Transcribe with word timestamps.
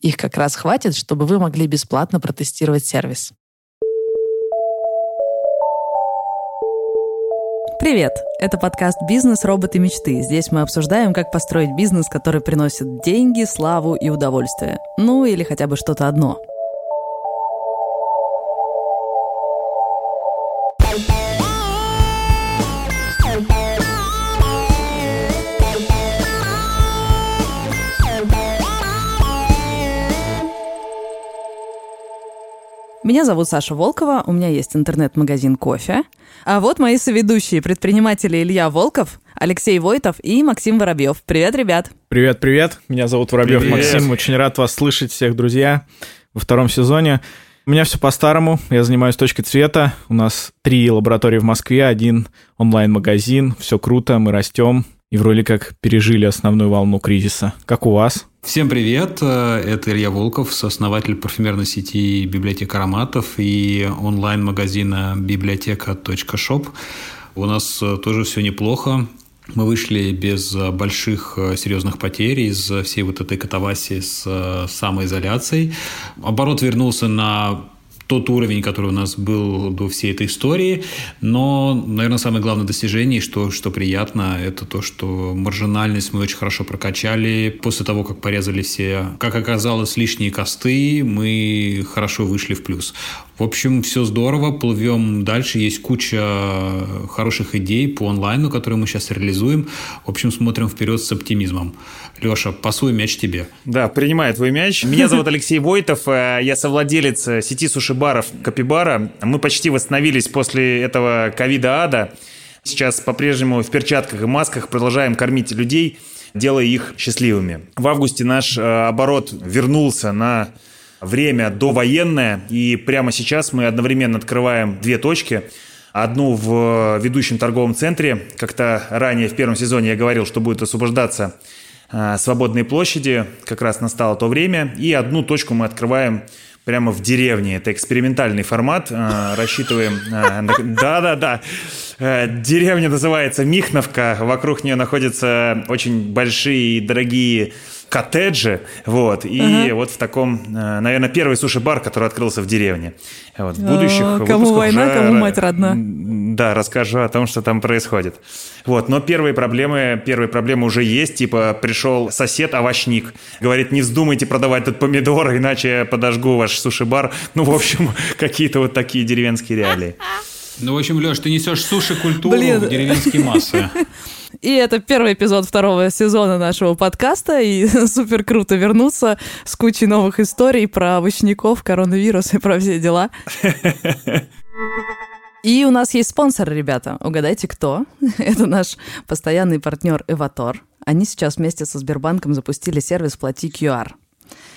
Их 0.00 0.16
как 0.16 0.36
раз 0.36 0.54
хватит, 0.54 0.94
чтобы 0.94 1.26
вы 1.26 1.38
могли 1.38 1.66
бесплатно 1.66 2.20
протестировать 2.20 2.86
сервис. 2.86 3.32
Привет! 7.80 8.12
Это 8.38 8.58
подкаст 8.58 8.98
«Бизнес. 9.08 9.44
Роботы. 9.44 9.78
Мечты». 9.78 10.22
Здесь 10.22 10.52
мы 10.52 10.60
обсуждаем, 10.60 11.12
как 11.12 11.32
построить 11.32 11.74
бизнес, 11.76 12.08
который 12.08 12.40
приносит 12.40 13.02
деньги, 13.02 13.44
славу 13.44 13.94
и 13.94 14.08
удовольствие. 14.08 14.78
Ну 14.98 15.24
или 15.24 15.42
хотя 15.42 15.66
бы 15.66 15.76
что-то 15.76 16.06
одно– 16.06 16.40
Меня 33.08 33.24
зовут 33.24 33.48
Саша 33.48 33.74
Волкова, 33.74 34.22
у 34.26 34.32
меня 34.32 34.48
есть 34.48 34.76
интернет-магазин 34.76 35.56
«Кофе». 35.56 36.02
А 36.44 36.60
вот 36.60 36.78
мои 36.78 36.98
соведущие 36.98 37.62
предприниматели 37.62 38.42
Илья 38.42 38.68
Волков, 38.68 39.18
Алексей 39.34 39.78
Войтов 39.78 40.16
и 40.22 40.42
Максим 40.42 40.78
Воробьев. 40.78 41.22
Привет, 41.24 41.54
ребят! 41.54 41.90
Привет-привет, 42.08 42.80
меня 42.90 43.08
зовут 43.08 43.32
Воробьев 43.32 43.62
Привет. 43.62 43.76
Максим, 43.76 44.10
очень 44.10 44.36
рад 44.36 44.58
вас 44.58 44.74
слышать 44.74 45.10
всех, 45.10 45.36
друзья, 45.36 45.86
во 46.34 46.42
втором 46.42 46.68
сезоне. 46.68 47.22
У 47.64 47.70
меня 47.70 47.84
все 47.84 47.98
по-старому, 47.98 48.60
я 48.68 48.84
занимаюсь 48.84 49.16
точкой 49.16 49.44
цвета, 49.44 49.94
у 50.10 50.14
нас 50.14 50.52
три 50.60 50.90
лаборатории 50.90 51.38
в 51.38 51.44
Москве, 51.44 51.86
один 51.86 52.28
онлайн-магазин, 52.58 53.54
все 53.58 53.78
круто, 53.78 54.18
мы 54.18 54.32
растем, 54.32 54.84
и 55.10 55.16
вроде 55.16 55.44
как 55.44 55.72
пережили 55.80 56.26
основную 56.26 56.68
волну 56.68 56.98
кризиса. 56.98 57.54
Как 57.64 57.86
у 57.86 57.92
вас? 57.92 58.26
Всем 58.42 58.68
привет, 58.68 59.20
это 59.20 59.90
Илья 59.90 60.10
Волков, 60.10 60.54
сооснователь 60.54 61.16
парфюмерной 61.16 61.66
сети 61.66 62.24
«Библиотека 62.24 62.78
ароматов» 62.78 63.34
и 63.36 63.86
онлайн-магазина 64.00 65.16
библиотека.шоп. 65.18 66.68
У 67.34 67.44
нас 67.44 67.82
тоже 68.02 68.24
все 68.24 68.40
неплохо. 68.40 69.06
Мы 69.54 69.66
вышли 69.66 70.12
без 70.12 70.54
больших 70.54 71.36
серьезных 71.56 71.98
потерь 71.98 72.40
из 72.40 72.70
всей 72.84 73.02
вот 73.02 73.20
этой 73.20 73.36
катавасии 73.36 74.00
с 74.00 74.66
самоизоляцией. 74.68 75.74
Оборот 76.22 76.62
вернулся 76.62 77.08
на 77.08 77.64
тот 78.08 78.30
уровень, 78.30 78.62
который 78.62 78.86
у 78.86 78.92
нас 78.92 79.16
был 79.16 79.70
до 79.70 79.88
всей 79.88 80.12
этой 80.12 80.26
истории. 80.26 80.82
Но, 81.20 81.74
наверное, 81.86 82.18
самое 82.18 82.42
главное 82.42 82.66
достижение, 82.66 83.20
что, 83.20 83.50
что 83.50 83.70
приятно, 83.70 84.38
это 84.42 84.64
то, 84.64 84.80
что 84.80 85.34
маржинальность 85.34 86.14
мы 86.14 86.20
очень 86.20 86.38
хорошо 86.38 86.64
прокачали. 86.64 87.56
После 87.62 87.84
того, 87.84 88.04
как 88.04 88.20
порезали 88.22 88.62
все, 88.62 89.10
как 89.20 89.34
оказалось, 89.34 89.98
лишние 89.98 90.30
косты, 90.30 91.04
мы 91.04 91.86
хорошо 91.92 92.24
вышли 92.24 92.54
в 92.54 92.64
плюс. 92.64 92.94
В 93.38 93.44
общем, 93.44 93.82
все 93.82 94.04
здорово, 94.04 94.50
плывем 94.50 95.24
дальше. 95.24 95.58
Есть 95.58 95.80
куча 95.80 96.20
хороших 97.08 97.54
идей 97.54 97.86
по 97.86 98.08
онлайну, 98.08 98.50
которые 98.50 98.78
мы 98.78 98.88
сейчас 98.88 99.12
реализуем. 99.12 99.68
В 100.04 100.10
общем, 100.10 100.32
смотрим 100.32 100.68
вперед 100.68 101.00
с 101.00 101.12
оптимизмом. 101.12 101.76
Леша, 102.20 102.50
пасуй 102.50 102.92
мяч 102.92 103.16
тебе. 103.16 103.46
Да, 103.64 103.86
принимаю 103.86 104.34
твой 104.34 104.50
мяч. 104.50 104.82
Меня 104.82 105.06
зовут 105.06 105.28
Алексей 105.28 105.60
Войтов, 105.60 106.08
э, 106.08 106.40
я 106.42 106.56
совладелец 106.56 107.44
сети 107.44 107.68
суши-баров 107.68 108.26
Капибара. 108.42 109.12
Мы 109.22 109.38
почти 109.38 109.70
восстановились 109.70 110.26
после 110.26 110.82
этого 110.82 111.32
ковида-ада. 111.36 112.14
Сейчас 112.64 113.00
по-прежнему 113.00 113.62
в 113.62 113.70
перчатках 113.70 114.20
и 114.20 114.26
масках 114.26 114.68
продолжаем 114.68 115.14
кормить 115.14 115.52
людей, 115.52 115.98
делая 116.34 116.64
их 116.64 116.94
счастливыми. 116.98 117.60
В 117.76 117.86
августе 117.86 118.24
наш 118.24 118.58
э, 118.58 118.88
оборот 118.88 119.32
вернулся 119.32 120.10
на 120.10 120.48
время 121.00 121.50
довоенное, 121.50 122.40
и 122.48 122.76
прямо 122.76 123.12
сейчас 123.12 123.52
мы 123.52 123.66
одновременно 123.66 124.18
открываем 124.18 124.78
две 124.80 124.98
точки. 124.98 125.42
Одну 125.92 126.34
в 126.34 126.98
ведущем 126.98 127.38
торговом 127.38 127.74
центре. 127.74 128.22
Как-то 128.36 128.84
ранее 128.90 129.28
в 129.28 129.34
первом 129.34 129.56
сезоне 129.56 129.90
я 129.90 129.96
говорил, 129.96 130.26
что 130.26 130.40
будет 130.40 130.62
освобождаться 130.62 131.36
э, 131.90 132.16
свободные 132.18 132.64
площади. 132.64 133.24
Как 133.44 133.62
раз 133.62 133.80
настало 133.80 134.14
то 134.14 134.28
время. 134.28 134.74
И 134.78 134.92
одну 134.92 135.22
точку 135.22 135.54
мы 135.54 135.64
открываем 135.64 136.22
прямо 136.64 136.92
в 136.92 137.00
деревне. 137.00 137.56
Это 137.56 137.72
экспериментальный 137.72 138.42
формат. 138.42 138.88
Э, 138.90 139.34
рассчитываем... 139.36 139.98
Э, 140.12 140.42
да-да-да. 140.62 141.40
Деревня 141.98 142.90
называется 142.90 143.44
Михновка. 143.44 144.18
Вокруг 144.20 144.62
нее 144.62 144.76
находятся 144.76 145.64
очень 145.68 146.12
большие 146.12 146.76
и 146.76 146.80
дорогие 146.80 147.54
коттеджи, 147.88 148.60
вот, 148.86 149.24
и 149.24 149.40
uh-huh. 149.40 149.74
вот 149.74 149.90
в 149.90 149.96
таком, 149.96 150.42
э, 150.46 150.80
наверное, 150.80 151.08
первый 151.08 151.36
суши-бар, 151.36 151.80
который 151.80 152.06
открылся 152.06 152.42
в 152.42 152.46
деревне. 152.46 152.94
Вот, 153.36 153.56
в 153.56 153.62
будущих 153.62 154.02
О, 154.02 154.26
Кому 154.26 154.52
война, 154.52 154.84
уже, 154.84 154.94
кому 154.94 155.12
мать 155.14 155.38
родна. 155.38 155.74
Да, 155.76 156.54
расскажу 156.54 157.00
о 157.00 157.08
том, 157.08 157.26
что 157.26 157.40
там 157.40 157.60
происходит. 157.60 158.16
Вот, 158.66 158.88
но 158.88 159.00
первые 159.00 159.32
проблемы, 159.32 160.00
первые 160.04 160.28
проблемы 160.28 160.66
уже 160.66 160.84
есть, 160.84 161.14
типа 161.16 161.58
пришел 161.60 162.10
сосед-овощник, 162.10 163.14
говорит, 163.40 163.72
не 163.72 163.80
вздумайте 163.80 164.26
продавать 164.26 164.64
тут 164.64 164.78
помидоры, 164.78 165.38
иначе 165.38 165.68
я 165.68 165.84
подожгу 165.84 166.36
ваш 166.36 166.58
суши-бар. 166.58 167.12
Ну, 167.34 167.44
в 167.44 167.54
общем, 167.54 167.90
какие-то 168.18 168.60
вот 168.60 168.74
такие 168.74 169.04
деревенские 169.04 169.58
реалии. 169.58 169.96
Ну, 170.60 170.74
в 170.74 170.78
общем, 170.78 170.98
Леш, 170.98 171.20
ты 171.20 171.30
несешь 171.30 171.64
суши-культуру 171.64 172.36
в 172.36 172.68
деревенские 172.68 173.24
массы. 173.24 173.70
И 174.40 174.54
это 174.54 174.78
первый 174.78 175.14
эпизод 175.14 175.46
второго 175.46 175.90
сезона 175.90 176.38
нашего 176.38 176.74
подкаста, 176.74 177.40
и 177.40 177.66
супер 177.86 178.22
круто 178.22 178.54
вернуться 178.54 179.18
с 179.44 179.56
кучей 179.56 179.86
новых 179.86 180.20
историй 180.20 180.68
про 180.68 180.98
овощников, 180.98 181.64
коронавирус 181.64 182.34
и 182.34 182.38
про 182.38 182.58
все 182.60 182.78
дела. 182.78 183.10
И 185.42 185.64
у 185.64 185.70
нас 185.70 185.94
есть 185.94 186.10
спонсор, 186.10 186.50
ребята. 186.50 186.98
Угадайте, 187.00 187.48
кто? 187.48 187.84
Это 188.18 188.46
наш 188.46 188.76
постоянный 189.06 189.58
партнер 189.58 190.04
Эватор. 190.06 190.62
Они 190.84 191.04
сейчас 191.04 191.36
вместе 191.36 191.64
со 191.64 191.78
Сбербанком 191.78 192.34
запустили 192.34 192.80
сервис 192.80 193.16
«Плати 193.16 193.48
QR». 193.48 193.92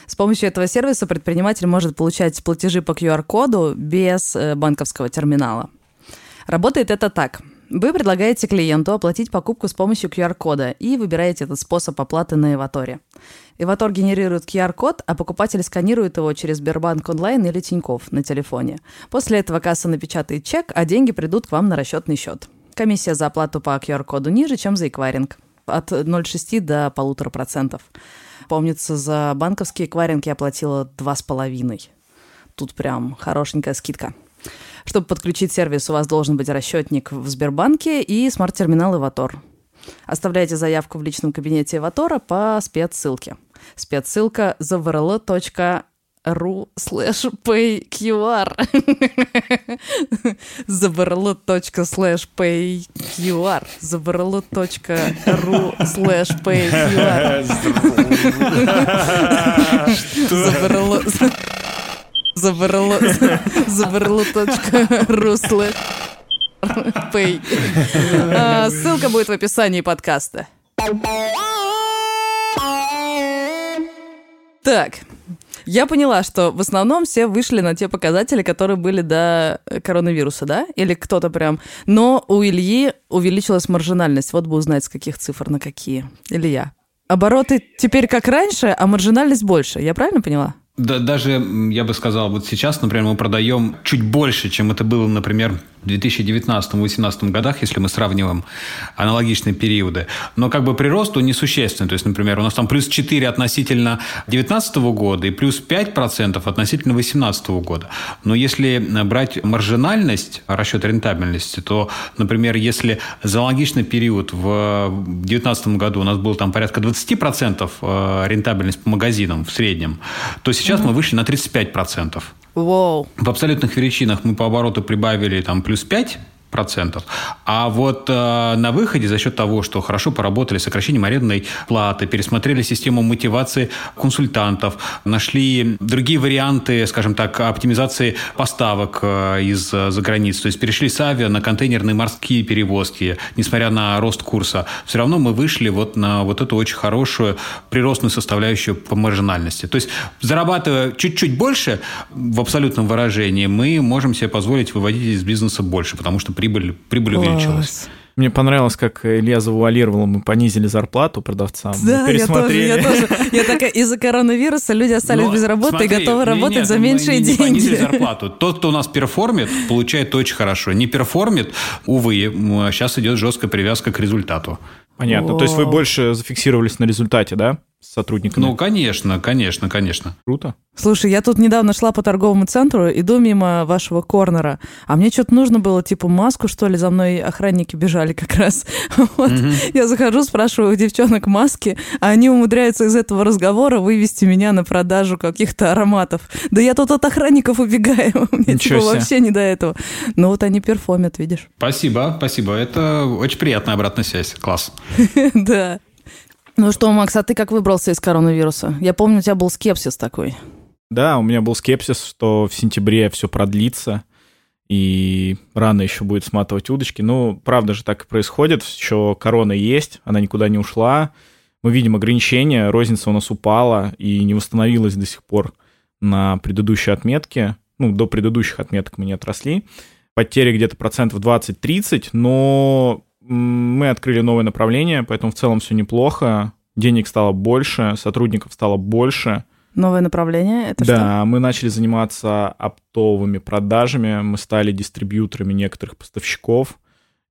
С 0.06 0.16
помощью 0.16 0.50
этого 0.50 0.68
сервиса 0.68 1.08
предприниматель 1.08 1.66
может 1.66 1.96
получать 1.96 2.44
платежи 2.44 2.82
по 2.82 2.92
QR-коду 2.92 3.74
без 3.76 4.36
э, 4.36 4.56
банковского 4.56 5.10
терминала. 5.10 5.70
Работает 6.48 6.92
это 6.92 7.10
так. 7.10 7.42
Вы 7.74 7.94
предлагаете 7.94 8.48
клиенту 8.48 8.92
оплатить 8.92 9.32
покупку 9.32 9.66
с 9.70 9.74
помощью 9.74 10.10
QR-кода 10.10 10.72
и 10.72 10.98
выбираете 10.98 11.46
этот 11.46 11.58
способ 11.58 12.02
оплаты 12.02 12.36
на 12.36 12.56
Эваторе. 12.56 13.00
Эватор 13.60 13.94
генерирует 13.94 14.44
QR-код, 14.44 15.04
а 15.06 15.16
покупатель 15.16 15.64
сканирует 15.64 16.18
его 16.18 16.34
через 16.34 16.58
Сбербанк 16.58 17.08
онлайн 17.08 17.46
или 17.46 17.62
Тиньков 17.62 18.12
на 18.12 18.24
телефоне. 18.24 18.80
После 19.10 19.40
этого 19.40 19.62
касса 19.62 19.88
напечатает 19.88 20.44
чек, 20.44 20.74
а 20.76 20.84
деньги 20.84 21.14
придут 21.14 21.48
к 21.48 21.54
вам 21.54 21.70
на 21.70 21.78
расчетный 21.78 22.18
счет. 22.18 22.50
Комиссия 22.74 23.16
за 23.16 23.28
оплату 23.28 23.62
по 23.62 23.78
QR-коду 23.78 24.30
ниже, 24.32 24.58
чем 24.58 24.76
за 24.76 24.90
эквайринг. 24.90 25.38
От 25.66 25.94
0,6 25.94 26.60
до 26.60 26.92
1,5%. 26.94 27.80
Помнится, 28.50 28.98
за 28.98 29.32
банковский 29.34 29.86
эквайринг 29.86 30.26
я 30.26 30.36
платила 30.36 30.92
2,5. 30.98 31.88
Тут 32.56 32.74
прям 32.74 33.16
хорошенькая 33.18 33.74
скидка. 33.74 34.14
Чтобы 34.86 35.08
подключить 35.08 35.52
сервис, 35.52 35.90
у 35.90 35.94
вас 35.94 36.08
должен 36.08 36.38
быть 36.38 36.50
расчетник 36.50 37.12
в 37.12 37.28
Сбербанке 37.28 38.02
и 38.02 38.30
смарт-терминал 38.30 38.96
Иватор. 38.98 39.42
Оставляйте 40.06 40.56
заявку 40.56 40.98
в 40.98 41.04
личном 41.04 41.34
кабинете 41.34 41.78
Иватора 41.78 42.20
по 42.20 42.60
спецссылке. 42.62 43.38
Спецссылка 43.76 44.56
zavrl.io 44.60 45.84
ру 46.24 46.70
слэш 46.78 47.26
pay 47.44 47.88
QR. 47.90 48.54
Забрало... 50.68 51.38
Забрало.ру 53.80 55.74
слэш. 55.86 56.30
А, 68.34 68.70
ссылка 68.70 69.10
будет 69.10 69.28
в 69.28 69.32
описании 69.32 69.82
подкаста. 69.82 70.48
Так, 74.64 75.00
я 75.66 75.88
поняла, 75.88 76.24
что 76.24 76.52
в 76.52 76.60
основном 76.62 77.06
все 77.06 77.28
вышли 77.28 77.62
на 77.62 77.76
те 77.76 77.90
показатели, 77.90 78.44
которые 78.44 78.78
были 78.78 79.02
до 79.02 79.62
коронавируса, 79.84 80.46
да? 80.46 80.68
Или 80.76 80.94
кто-то 80.94 81.30
прям... 81.30 81.60
Но 81.86 82.24
у 82.28 82.44
Ильи 82.44 82.94
увеличилась 83.10 83.70
маржинальность. 83.70 84.34
Вот 84.34 84.46
бы 84.46 84.56
узнать, 84.56 84.84
с 84.84 84.90
каких 84.90 85.18
цифр 85.18 85.50
на 85.50 85.60
какие. 85.60 86.06
Или 86.30 86.48
я. 86.48 86.74
Обороты 87.08 87.64
теперь 87.78 88.08
как 88.08 88.28
раньше, 88.28 88.74
а 88.78 88.88
маржинальность 88.88 89.44
больше. 89.44 89.80
Я 89.80 89.94
правильно 89.94 90.22
поняла? 90.22 90.56
Да, 90.82 90.98
даже, 90.98 91.40
я 91.70 91.84
бы 91.84 91.94
сказал, 91.94 92.32
вот 92.32 92.48
сейчас, 92.48 92.82
например, 92.82 93.06
мы 93.06 93.16
продаем 93.16 93.76
чуть 93.84 94.02
больше, 94.02 94.50
чем 94.50 94.72
это 94.72 94.84
было, 94.84 95.08
например, 95.08 95.60
в 95.84 95.88
2019-2018 95.88 97.30
годах, 97.32 97.62
если 97.62 97.80
мы 97.80 97.90
сравниваем 97.90 98.44
аналогичные 98.96 99.54
периоды. 99.54 100.08
Но 100.36 100.50
как 100.50 100.64
бы 100.64 100.74
прирост 100.76 101.18
он 101.18 101.26
несущественный. 101.26 101.90
То 101.90 101.94
есть, 101.94 102.06
например, 102.06 102.40
у 102.40 102.44
нас 102.44 102.54
там 102.54 102.68
плюс 102.68 102.88
4 102.88 103.28
относительно 103.28 104.00
2019 104.28 104.76
года 104.78 105.28
и 105.28 105.32
плюс 105.32 105.62
5% 105.62 106.42
относительно 106.44 106.94
2018 106.94 107.50
года. 107.50 107.90
Но 108.24 108.36
если 108.36 108.78
брать 109.04 109.44
маржинальность, 109.44 110.44
расчет 110.48 110.86
рентабельности, 110.86 111.60
то, 111.62 111.90
например, 112.18 112.56
если 112.56 113.00
за 113.24 113.40
аналогичный 113.40 113.84
период 113.84 114.34
в 114.34 114.90
2019 115.06 115.68
году 115.78 116.02
у 116.02 116.04
нас 116.04 116.18
было 116.18 116.36
там 116.36 116.52
порядка 116.52 116.80
20% 116.80 117.70
э, 117.82 118.28
рентабельность 118.28 118.84
по 118.84 118.90
магазинам 118.90 119.46
в 119.46 119.52
среднем, 119.52 120.00
то 120.44 120.52
сейчас 120.52 120.80
mm-hmm. 120.80 120.88
мы 120.88 120.94
вышли 120.94 121.16
на 121.16 121.22
35%. 121.22 122.22
Wow. 122.56 123.08
В 123.18 123.30
абсолютных 123.30 123.76
величинах 123.76 124.24
мы 124.24 124.36
по 124.36 124.46
обороту 124.46 124.82
прибавили 124.82 125.42
там 125.42 125.62
плюс 125.62 125.84
5 125.84 126.20
процентов. 126.52 127.04
А 127.46 127.70
вот 127.70 128.10
э, 128.10 128.56
на 128.56 128.72
выходе 128.72 129.08
за 129.08 129.18
счет 129.18 129.36
того, 129.36 129.64
что 129.64 129.82
хорошо 129.82 130.12
поработали 130.12 130.58
с 130.58 130.64
сокращением 130.64 131.06
арендной 131.06 131.48
платы, 131.68 132.06
пересмотрели 132.06 132.62
систему 132.62 133.02
мотивации 133.02 133.70
консультантов, 133.96 134.76
нашли 135.06 135.78
другие 135.80 136.20
варианты, 136.20 136.86
скажем 136.86 137.16
так, 137.16 137.40
оптимизации 137.40 138.16
поставок 138.36 139.00
э, 139.02 139.44
из-за 139.44 140.02
границ, 140.02 140.40
то 140.40 140.48
есть 140.48 140.60
перешли 140.60 140.90
с 140.90 141.00
авиа 141.00 141.30
на 141.30 141.42
контейнерные 141.42 141.96
морские 141.96 142.44
перевозки, 142.44 143.18
несмотря 143.38 143.70
на 143.70 144.00
рост 144.00 144.24
курса, 144.24 144.66
все 144.86 144.98
равно 144.98 145.18
мы 145.18 145.34
вышли 145.34 145.70
вот 145.70 145.96
на 145.96 146.24
вот 146.24 146.42
эту 146.42 146.56
очень 146.56 146.76
хорошую 146.76 147.38
приростную 147.70 148.12
составляющую 148.12 148.76
по 148.76 148.96
маржинальности. 148.96 149.68
То 149.68 149.76
есть 149.76 149.90
зарабатывая 150.20 150.92
чуть-чуть 150.92 151.38
больше 151.38 151.80
в 152.10 152.40
абсолютном 152.42 152.88
выражении, 152.88 153.48
мы 153.48 153.82
можем 153.82 154.14
себе 154.14 154.28
позволить 154.28 154.76
выводить 154.76 155.16
из 155.16 155.24
бизнеса 155.24 155.64
больше, 155.64 155.96
потому 155.96 156.20
что 156.20 156.34
прибыль, 156.42 156.74
прибыль 156.90 157.18
увеличилась. 157.18 157.88
Мне 158.18 158.30
понравилось, 158.30 158.76
как 158.76 159.06
Илья 159.06 159.40
завуалировал, 159.40 160.06
мы 160.06 160.22
понизили 160.22 160.68
зарплату 160.68 161.22
продавцам. 161.22 161.74
Да, 161.84 162.08
я 162.10 162.28
тоже, 162.28 162.58
я 162.58 162.84
тоже. 162.84 163.08
Я 163.32 163.44
такая, 163.46 163.70
из-за 163.70 163.98
коронавируса 163.98 164.74
люди 164.74 164.92
остались 164.92 165.26
Но, 165.26 165.34
без 165.34 165.44
работы 165.44 165.78
смотри, 165.78 165.88
и 165.88 166.00
готовы 166.00 166.26
работать 166.26 166.58
нет, 166.58 166.68
за 166.68 166.78
меньшие 166.78 167.20
мы 167.20 167.26
деньги. 167.26 167.42
Не 167.42 167.48
понизили 167.48 167.76
зарплату. 167.92 168.30
Тот, 168.30 168.58
кто 168.58 168.70
у 168.70 168.72
нас 168.72 168.88
перформит, 168.88 169.50
получает 169.70 170.14
очень 170.14 170.36
хорошо. 170.36 170.74
Не 170.74 170.88
перформит, 170.88 171.54
увы, 171.86 172.16
сейчас 172.72 173.00
идет 173.00 173.18
жесткая 173.18 173.50
привязка 173.50 173.92
к 173.92 174.00
результату. 174.00 174.60
Понятно. 174.98 175.36
О. 175.36 175.38
То 175.38 175.46
есть 175.46 175.56
вы 175.56 175.66
больше 175.66 176.14
зафиксировались 176.14 176.80
на 176.80 176.86
результате, 176.86 177.36
да? 177.36 177.60
С 177.82 177.94
сотрудниками? 177.94 178.46
Ну, 178.46 178.56
конечно, 178.56 179.20
конечно, 179.20 179.70
конечно. 179.70 180.16
Круто. 180.26 180.56
Слушай, 180.74 181.12
я 181.12 181.22
тут 181.22 181.38
недавно 181.38 181.74
шла 181.74 181.92
по 181.92 182.02
торговому 182.02 182.46
центру, 182.46 182.90
иду 182.90 183.20
мимо 183.20 183.66
вашего 183.66 184.02
корнера, 184.02 184.60
а 184.88 184.96
мне 184.96 185.10
что-то 185.10 185.34
нужно 185.34 185.60
было, 185.60 185.84
типа 185.84 186.08
маску, 186.08 186.48
что 186.48 186.68
ли, 186.68 186.78
за 186.78 186.90
мной 186.90 187.20
охранники 187.20 187.76
бежали 187.76 188.14
как 188.14 188.36
раз. 188.36 188.66
Вот. 189.18 189.32
Угу. 189.32 189.48
Я 189.74 189.88
захожу, 189.88 190.24
спрашиваю 190.24 190.74
у 190.74 190.76
девчонок 190.76 191.28
маски, 191.28 191.78
а 192.00 192.10
они 192.10 192.30
умудряются 192.30 192.86
из 192.86 192.96
этого 192.96 193.24
разговора 193.24 193.80
вывести 193.80 194.26
меня 194.26 194.54
на 194.54 194.64
продажу 194.64 195.18
каких-то 195.18 195.72
ароматов. 195.72 196.22
Да 196.52 196.62
я 196.62 196.74
тут 196.74 196.92
от 196.92 197.04
охранников 197.04 197.60
убегаю, 197.60 198.14
мне 198.32 198.58
типа 198.58 198.80
вообще 198.80 199.20
не 199.20 199.32
до 199.32 199.40
этого. 199.40 199.76
Но 200.16 200.30
вот 200.30 200.44
они 200.44 200.62
перформят, 200.62 201.18
видишь. 201.18 201.50
Спасибо, 201.58 202.14
спасибо. 202.18 202.54
Это 202.54 203.06
очень 203.06 203.40
приятная 203.40 203.74
обратная 203.74 204.04
связь. 204.04 204.36
Класс. 204.40 204.72
Да. 205.34 205.80
Ну 206.58 206.72
что, 206.72 206.92
Макс, 206.92 207.16
а 207.16 207.24
ты 207.24 207.34
как 207.34 207.52
выбрался 207.52 207.92
из 207.92 208.00
коронавируса? 208.00 208.76
Я 208.82 208.94
помню, 208.94 209.20
у 209.20 209.22
тебя 209.22 209.36
был 209.36 209.50
скепсис 209.50 209.98
такой. 209.98 210.36
Да, 210.90 211.18
у 211.18 211.22
меня 211.22 211.42
был 211.42 211.56
скепсис, 211.56 212.04
что 212.04 212.48
в 212.48 212.54
сентябре 212.54 213.10
все 213.10 213.30
продлится, 213.30 214.04
и 214.68 215.38
рано 215.54 215.82
еще 215.82 216.04
будет 216.04 216.26
сматывать 216.26 216.70
удочки. 216.70 217.02
Ну, 217.02 217.40
правда 217.44 217.74
же 217.74 217.84
так 217.84 218.04
и 218.04 218.08
происходит, 218.08 218.64
еще 218.64 219.16
корона 219.20 219.54
есть, 219.54 220.02
она 220.04 220.20
никуда 220.20 220.50
не 220.50 220.58
ушла. 220.58 221.12
Мы 221.64 221.72
видим 221.72 221.96
ограничения, 221.96 222.70
розница 222.70 223.10
у 223.10 223.14
нас 223.14 223.32
упала 223.32 223.94
и 223.98 224.24
не 224.24 224.34
восстановилась 224.34 224.96
до 224.96 225.06
сих 225.06 225.24
пор 225.24 225.54
на 226.02 226.38
предыдущей 226.38 226.92
отметке. 226.92 227.56
Ну, 227.78 227.92
до 227.92 228.08
предыдущих 228.08 228.60
отметок 228.60 228.98
мы 228.98 229.06
не 229.06 229.14
отросли. 229.14 229.66
Потери 230.14 230.56
где-то 230.56 230.76
процентов 230.76 231.20
20-30, 231.20 232.10
но 232.14 233.06
мы 233.32 233.90
открыли 233.90 234.22
новое 234.22 234.44
направление, 234.44 235.04
поэтому 235.04 235.32
в 235.32 235.36
целом 235.36 235.60
все 235.60 235.74
неплохо. 235.74 236.54
Денег 236.76 237.08
стало 237.08 237.32
больше, 237.32 237.96
сотрудников 237.98 238.54
стало 238.54 238.78
больше. 238.78 239.46
Новое 239.74 240.02
направление? 240.02 240.72
Это 240.72 240.86
да, 240.86 240.96
что? 240.96 241.26
мы 241.26 241.40
начали 241.40 241.70
заниматься 241.70 242.50
оптовыми 242.50 243.38
продажами, 243.38 244.22
мы 244.22 244.38
стали 244.38 244.74
дистрибьюторами 244.74 245.54
некоторых 245.54 245.96
поставщиков, 245.96 246.78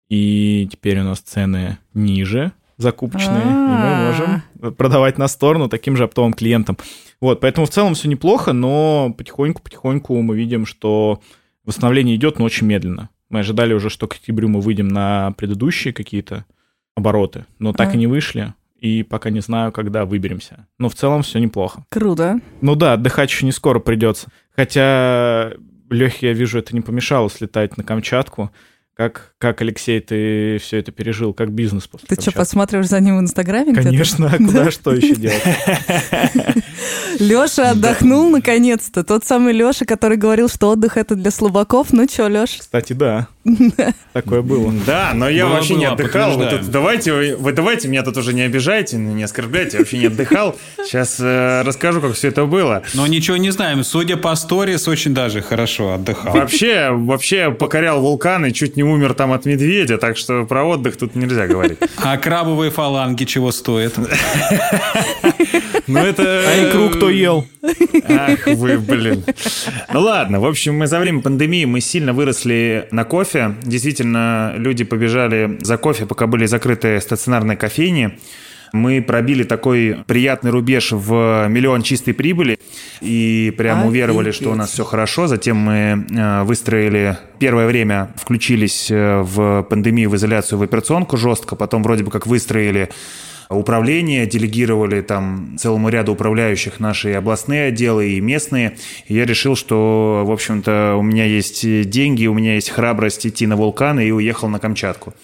и 0.09 0.69
теперь 0.73 1.01
у 1.01 1.05
нас 1.05 1.21
цены 1.21 1.79
ниже 1.93 2.53
закупочные, 2.79 3.43
А-а-а. 3.43 3.45
и 3.45 3.83
мы 3.83 3.93
а. 3.93 4.07
можем 4.07 4.75
продавать 4.75 5.19
на 5.19 5.29
сторону 5.29 5.69
таким 5.69 5.97
же 5.97 6.05
оптовым 6.05 6.33
клиентам. 6.33 6.79
Вот, 7.21 7.41
поэтому 7.41 7.67
в 7.67 7.71
целом 7.71 7.93
все 7.93 8.09
неплохо, 8.09 8.55
но 8.55 9.15
потихоньку-потихоньку 9.17 10.19
мы 10.23 10.35
видим, 10.35 10.65
что 10.65 11.21
восстановление 11.67 12.17
идет, 12.17 12.39
но 12.39 12.47
очень 12.47 12.67
медленно. 12.67 13.11
Мы 13.31 13.41
ожидали 13.41 13.73
уже, 13.73 13.89
что 13.89 14.07
к 14.07 14.15
октябрю 14.15 14.49
мы 14.49 14.61
выйдем 14.61 14.89
на 14.89 15.33
предыдущие 15.33 15.95
какие-то 15.95 16.45
обороты, 16.95 17.47
но 17.59 17.73
так 17.73 17.91
а. 17.91 17.93
и 17.95 17.97
не 17.97 18.07
вышли. 18.07 18.53
И 18.79 19.03
пока 19.03 19.31
не 19.31 19.41
знаю, 19.41 19.73
когда 19.73 20.05
выберемся. 20.05 20.67
Но 20.79 20.89
в 20.89 20.95
целом 20.95 21.23
все 21.23 21.39
неплохо. 21.39 21.85
Круто. 21.91 22.41
Ну 22.61 22.75
да, 22.75 22.95
отдыхать 22.95 23.31
еще 23.31 23.45
не 23.45 23.53
скоро 23.53 23.79
придется. 23.79 24.29
Хотя 24.57 25.53
Лехе, 25.91 26.29
я 26.29 26.33
вижу, 26.33 26.59
это 26.59 26.75
не 26.75 26.81
помешало 26.81 27.29
слетать 27.29 27.77
на 27.77 27.85
Камчатку. 27.85 28.51
Как, 29.01 29.33
как, 29.39 29.63
Алексей, 29.63 29.99
ты 30.01 30.59
все 30.59 30.77
это 30.77 30.93
пережил? 30.93 31.33
Как 31.33 31.51
бизнес 31.51 31.87
после 31.87 32.07
Ты 32.07 32.21
что, 32.21 32.33
посматриваешь 32.33 32.89
за 32.89 33.01
ним 33.01 33.17
в 33.17 33.21
Инстаграме? 33.23 33.73
Конечно, 33.73 34.31
а 34.31 34.37
куда 34.37 34.65
да? 34.65 34.71
что 34.71 34.93
еще 34.93 35.15
делать? 35.15 35.43
Леша 37.19 37.71
отдохнул 37.71 38.29
наконец-то. 38.29 39.03
Тот 39.03 39.25
самый 39.25 39.55
Леша, 39.55 39.87
который 39.87 40.19
говорил, 40.19 40.51
что 40.51 40.69
отдых 40.69 40.99
это 40.99 41.15
для 41.15 41.31
слабаков. 41.31 41.95
Ну 41.95 42.07
что, 42.11 42.29
Леша? 42.29 42.59
Кстати, 42.61 42.93
да. 42.93 43.29
Такое 44.13 44.43
было. 44.43 44.73
Да, 44.87 45.13
но 45.15 45.29
я 45.29 45.47
вообще 45.47 45.77
не 45.77 45.87
отдыхал. 45.87 46.39
Давайте, 46.69 47.37
вы 47.37 47.53
давайте 47.53 47.89
меня 47.89 48.03
тут 48.03 48.19
уже 48.19 48.35
не 48.35 48.43
обижайте, 48.43 48.99
не 48.99 49.23
оскорбляйте. 49.23 49.79
Я 49.79 49.79
вообще 49.81 49.99
не 49.99 50.07
отдыхал. 50.07 50.57
Сейчас 50.85 51.17
э, 51.21 51.63
расскажу, 51.63 52.03
как 52.03 52.15
все 52.15 52.29
это 52.29 52.45
было. 52.45 52.83
Но 52.93 53.07
ничего 53.07 53.39
не 53.39 53.51
знаем. 53.51 53.83
Судя 53.83 54.17
по 54.17 54.35
сторис, 54.35 54.89
очень 54.89 55.15
даже 55.15 55.41
хорошо 55.41 55.95
отдыхал. 55.95 56.35
Вообще, 56.35 56.91
вообще 56.91 57.51
покорял 57.51 58.03
вулканы, 58.03 58.51
чуть 58.53 58.77
не 58.77 58.83
умер 58.91 59.15
там 59.15 59.33
от 59.33 59.47
медведя, 59.47 59.99
так 59.99 60.17
что 60.17 60.45
про 60.45 60.65
отдых 60.65 60.97
тут 60.97 61.15
нельзя 61.15 61.47
говорить. 61.47 61.79
А 62.03 62.17
крабовые 62.17 62.71
фаланги 62.71 63.25
чего 63.25 63.53
стоят? 63.53 63.95
Ну 65.87 65.99
это... 65.99 66.23
А 66.23 66.69
икру 66.69 66.91
кто 66.91 67.11
ел? 67.11 67.47
Ах 68.09 68.47
вы, 68.47 68.79
блин. 68.79 69.25
Ну 69.93 70.01
ладно, 70.01 70.41
в 70.41 70.47
общем, 70.47 70.79
мы 70.79 70.87
за 70.87 70.99
время 70.99 71.21
пандемии 71.21 71.65
мы 71.65 71.81
сильно 71.81 72.13
выросли 72.13 72.89
на 72.91 73.05
кофе. 73.05 73.57
Действительно, 73.63 74.55
люди 74.57 74.85
побежали 74.85 75.59
за 75.61 75.77
кофе, 75.77 76.07
пока 76.07 76.27
были 76.27 76.47
закрыты 76.47 77.01
стационарные 77.01 77.57
кофейни 77.57 78.19
мы 78.73 79.03
пробили 79.03 79.43
такой 79.43 79.99
приятный 80.07 80.51
рубеж 80.51 80.93
в 80.93 81.47
миллион 81.49 81.83
чистой 81.83 82.13
прибыли 82.13 82.59
и 83.01 83.53
прямо 83.57 83.87
уверовали, 83.87 84.31
что 84.31 84.51
у 84.51 84.55
нас 84.55 84.73
все 84.73 84.85
хорошо. 84.85 85.27
Затем 85.27 85.57
мы 85.57 86.07
э, 86.11 86.43
выстроили 86.45 87.19
первое 87.39 87.67
время, 87.67 88.11
включились 88.17 88.91
э, 88.91 89.21
в 89.23 89.63
пандемию, 89.69 90.11
в 90.11 90.17
изоляцию, 90.17 90.59
в 90.59 90.63
операционку 90.63 91.17
жестко, 91.17 91.57
потом 91.57 91.83
вроде 91.83 92.05
бы 92.05 92.11
как 92.11 92.27
выстроили 92.27 92.91
управления, 93.51 94.27
делегировали 94.27 95.01
там 95.01 95.57
целому 95.59 95.89
ряду 95.89 96.13
управляющих 96.13 96.79
наши 96.79 97.13
областные 97.13 97.69
отделы 97.69 98.11
и 98.11 98.21
местные. 98.21 98.77
И 99.07 99.15
я 99.15 99.27
решил, 99.27 99.57
что, 99.57 100.23
в 100.25 100.31
общем-то, 100.31 100.95
у 100.97 101.03
меня 101.03 101.25
есть 101.25 101.89
деньги, 101.91 102.27
у 102.27 102.35
меня 102.35 102.55
есть 102.55 102.71
храбрость 102.71 103.27
идти 103.27 103.47
на 103.47 103.57
вулкан 103.57 103.99
и 103.99 104.11
уехал 104.11 104.49
на 104.49 104.61
Камчатку. 104.61 105.15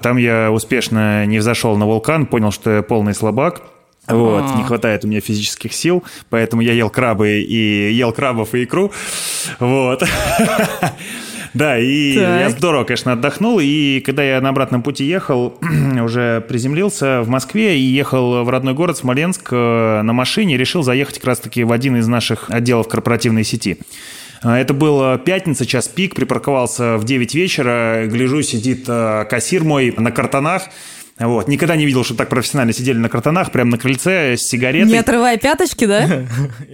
Там 0.00 0.16
я 0.16 0.50
успешно 0.50 1.26
не 1.26 1.38
взошел 1.38 1.76
на 1.76 1.86
вулкан, 1.86 2.26
понял, 2.26 2.50
что 2.50 2.70
я 2.70 2.82
полный 2.82 3.14
слабак. 3.14 3.62
Вот, 4.06 4.42
А-а-а. 4.42 4.58
не 4.58 4.64
хватает 4.64 5.04
у 5.04 5.08
меня 5.08 5.20
физических 5.20 5.72
сил, 5.72 6.04
поэтому 6.28 6.60
я 6.60 6.72
ел 6.72 6.90
крабы 6.90 7.40
и 7.40 7.90
ел 7.92 8.12
крабов 8.12 8.54
и 8.54 8.64
икру. 8.64 8.92
Вот. 9.58 10.02
Да, 11.54 11.78
и 11.78 12.14
так. 12.16 12.40
я 12.40 12.50
здорово, 12.50 12.82
конечно, 12.82 13.12
отдохнул. 13.12 13.60
И 13.62 14.00
когда 14.00 14.24
я 14.24 14.40
на 14.40 14.48
обратном 14.48 14.82
пути 14.82 15.04
ехал, 15.04 15.56
уже 16.02 16.40
приземлился 16.48 17.22
в 17.22 17.28
Москве 17.28 17.78
и 17.78 17.82
ехал 17.82 18.42
в 18.42 18.50
родной 18.50 18.74
город 18.74 18.98
Смоленск 18.98 19.50
э, 19.52 20.02
на 20.02 20.12
машине, 20.12 20.56
решил 20.56 20.82
заехать 20.82 21.18
как 21.18 21.26
раз-таки 21.26 21.62
в 21.62 21.70
один 21.70 21.96
из 21.96 22.08
наших 22.08 22.50
отделов 22.50 22.88
корпоративной 22.88 23.44
сети. 23.44 23.78
А, 24.44 24.58
это 24.58 24.74
была 24.74 25.16
пятница, 25.16 25.64
час 25.64 25.88
пик, 25.88 26.14
припарковался 26.14 26.98
в 26.98 27.04
9 27.04 27.34
вечера, 27.34 28.06
гляжу, 28.06 28.42
сидит 28.42 28.84
э, 28.86 29.24
кассир 29.24 29.64
мой 29.64 29.94
на 29.96 30.12
картонах, 30.12 30.64
вот. 31.18 31.46
Никогда 31.46 31.76
не 31.76 31.86
видел, 31.86 32.04
что 32.04 32.14
так 32.14 32.28
профессионально 32.28 32.72
сидели 32.72 32.98
на 32.98 33.08
картонах, 33.08 33.52
прямо 33.52 33.72
на 33.72 33.78
крыльце 33.78 34.36
с 34.36 34.48
сигаретой. 34.48 34.90
Не 34.90 34.98
отрывая 34.98 35.36
пяточки, 35.36 35.86
да? 35.86 36.06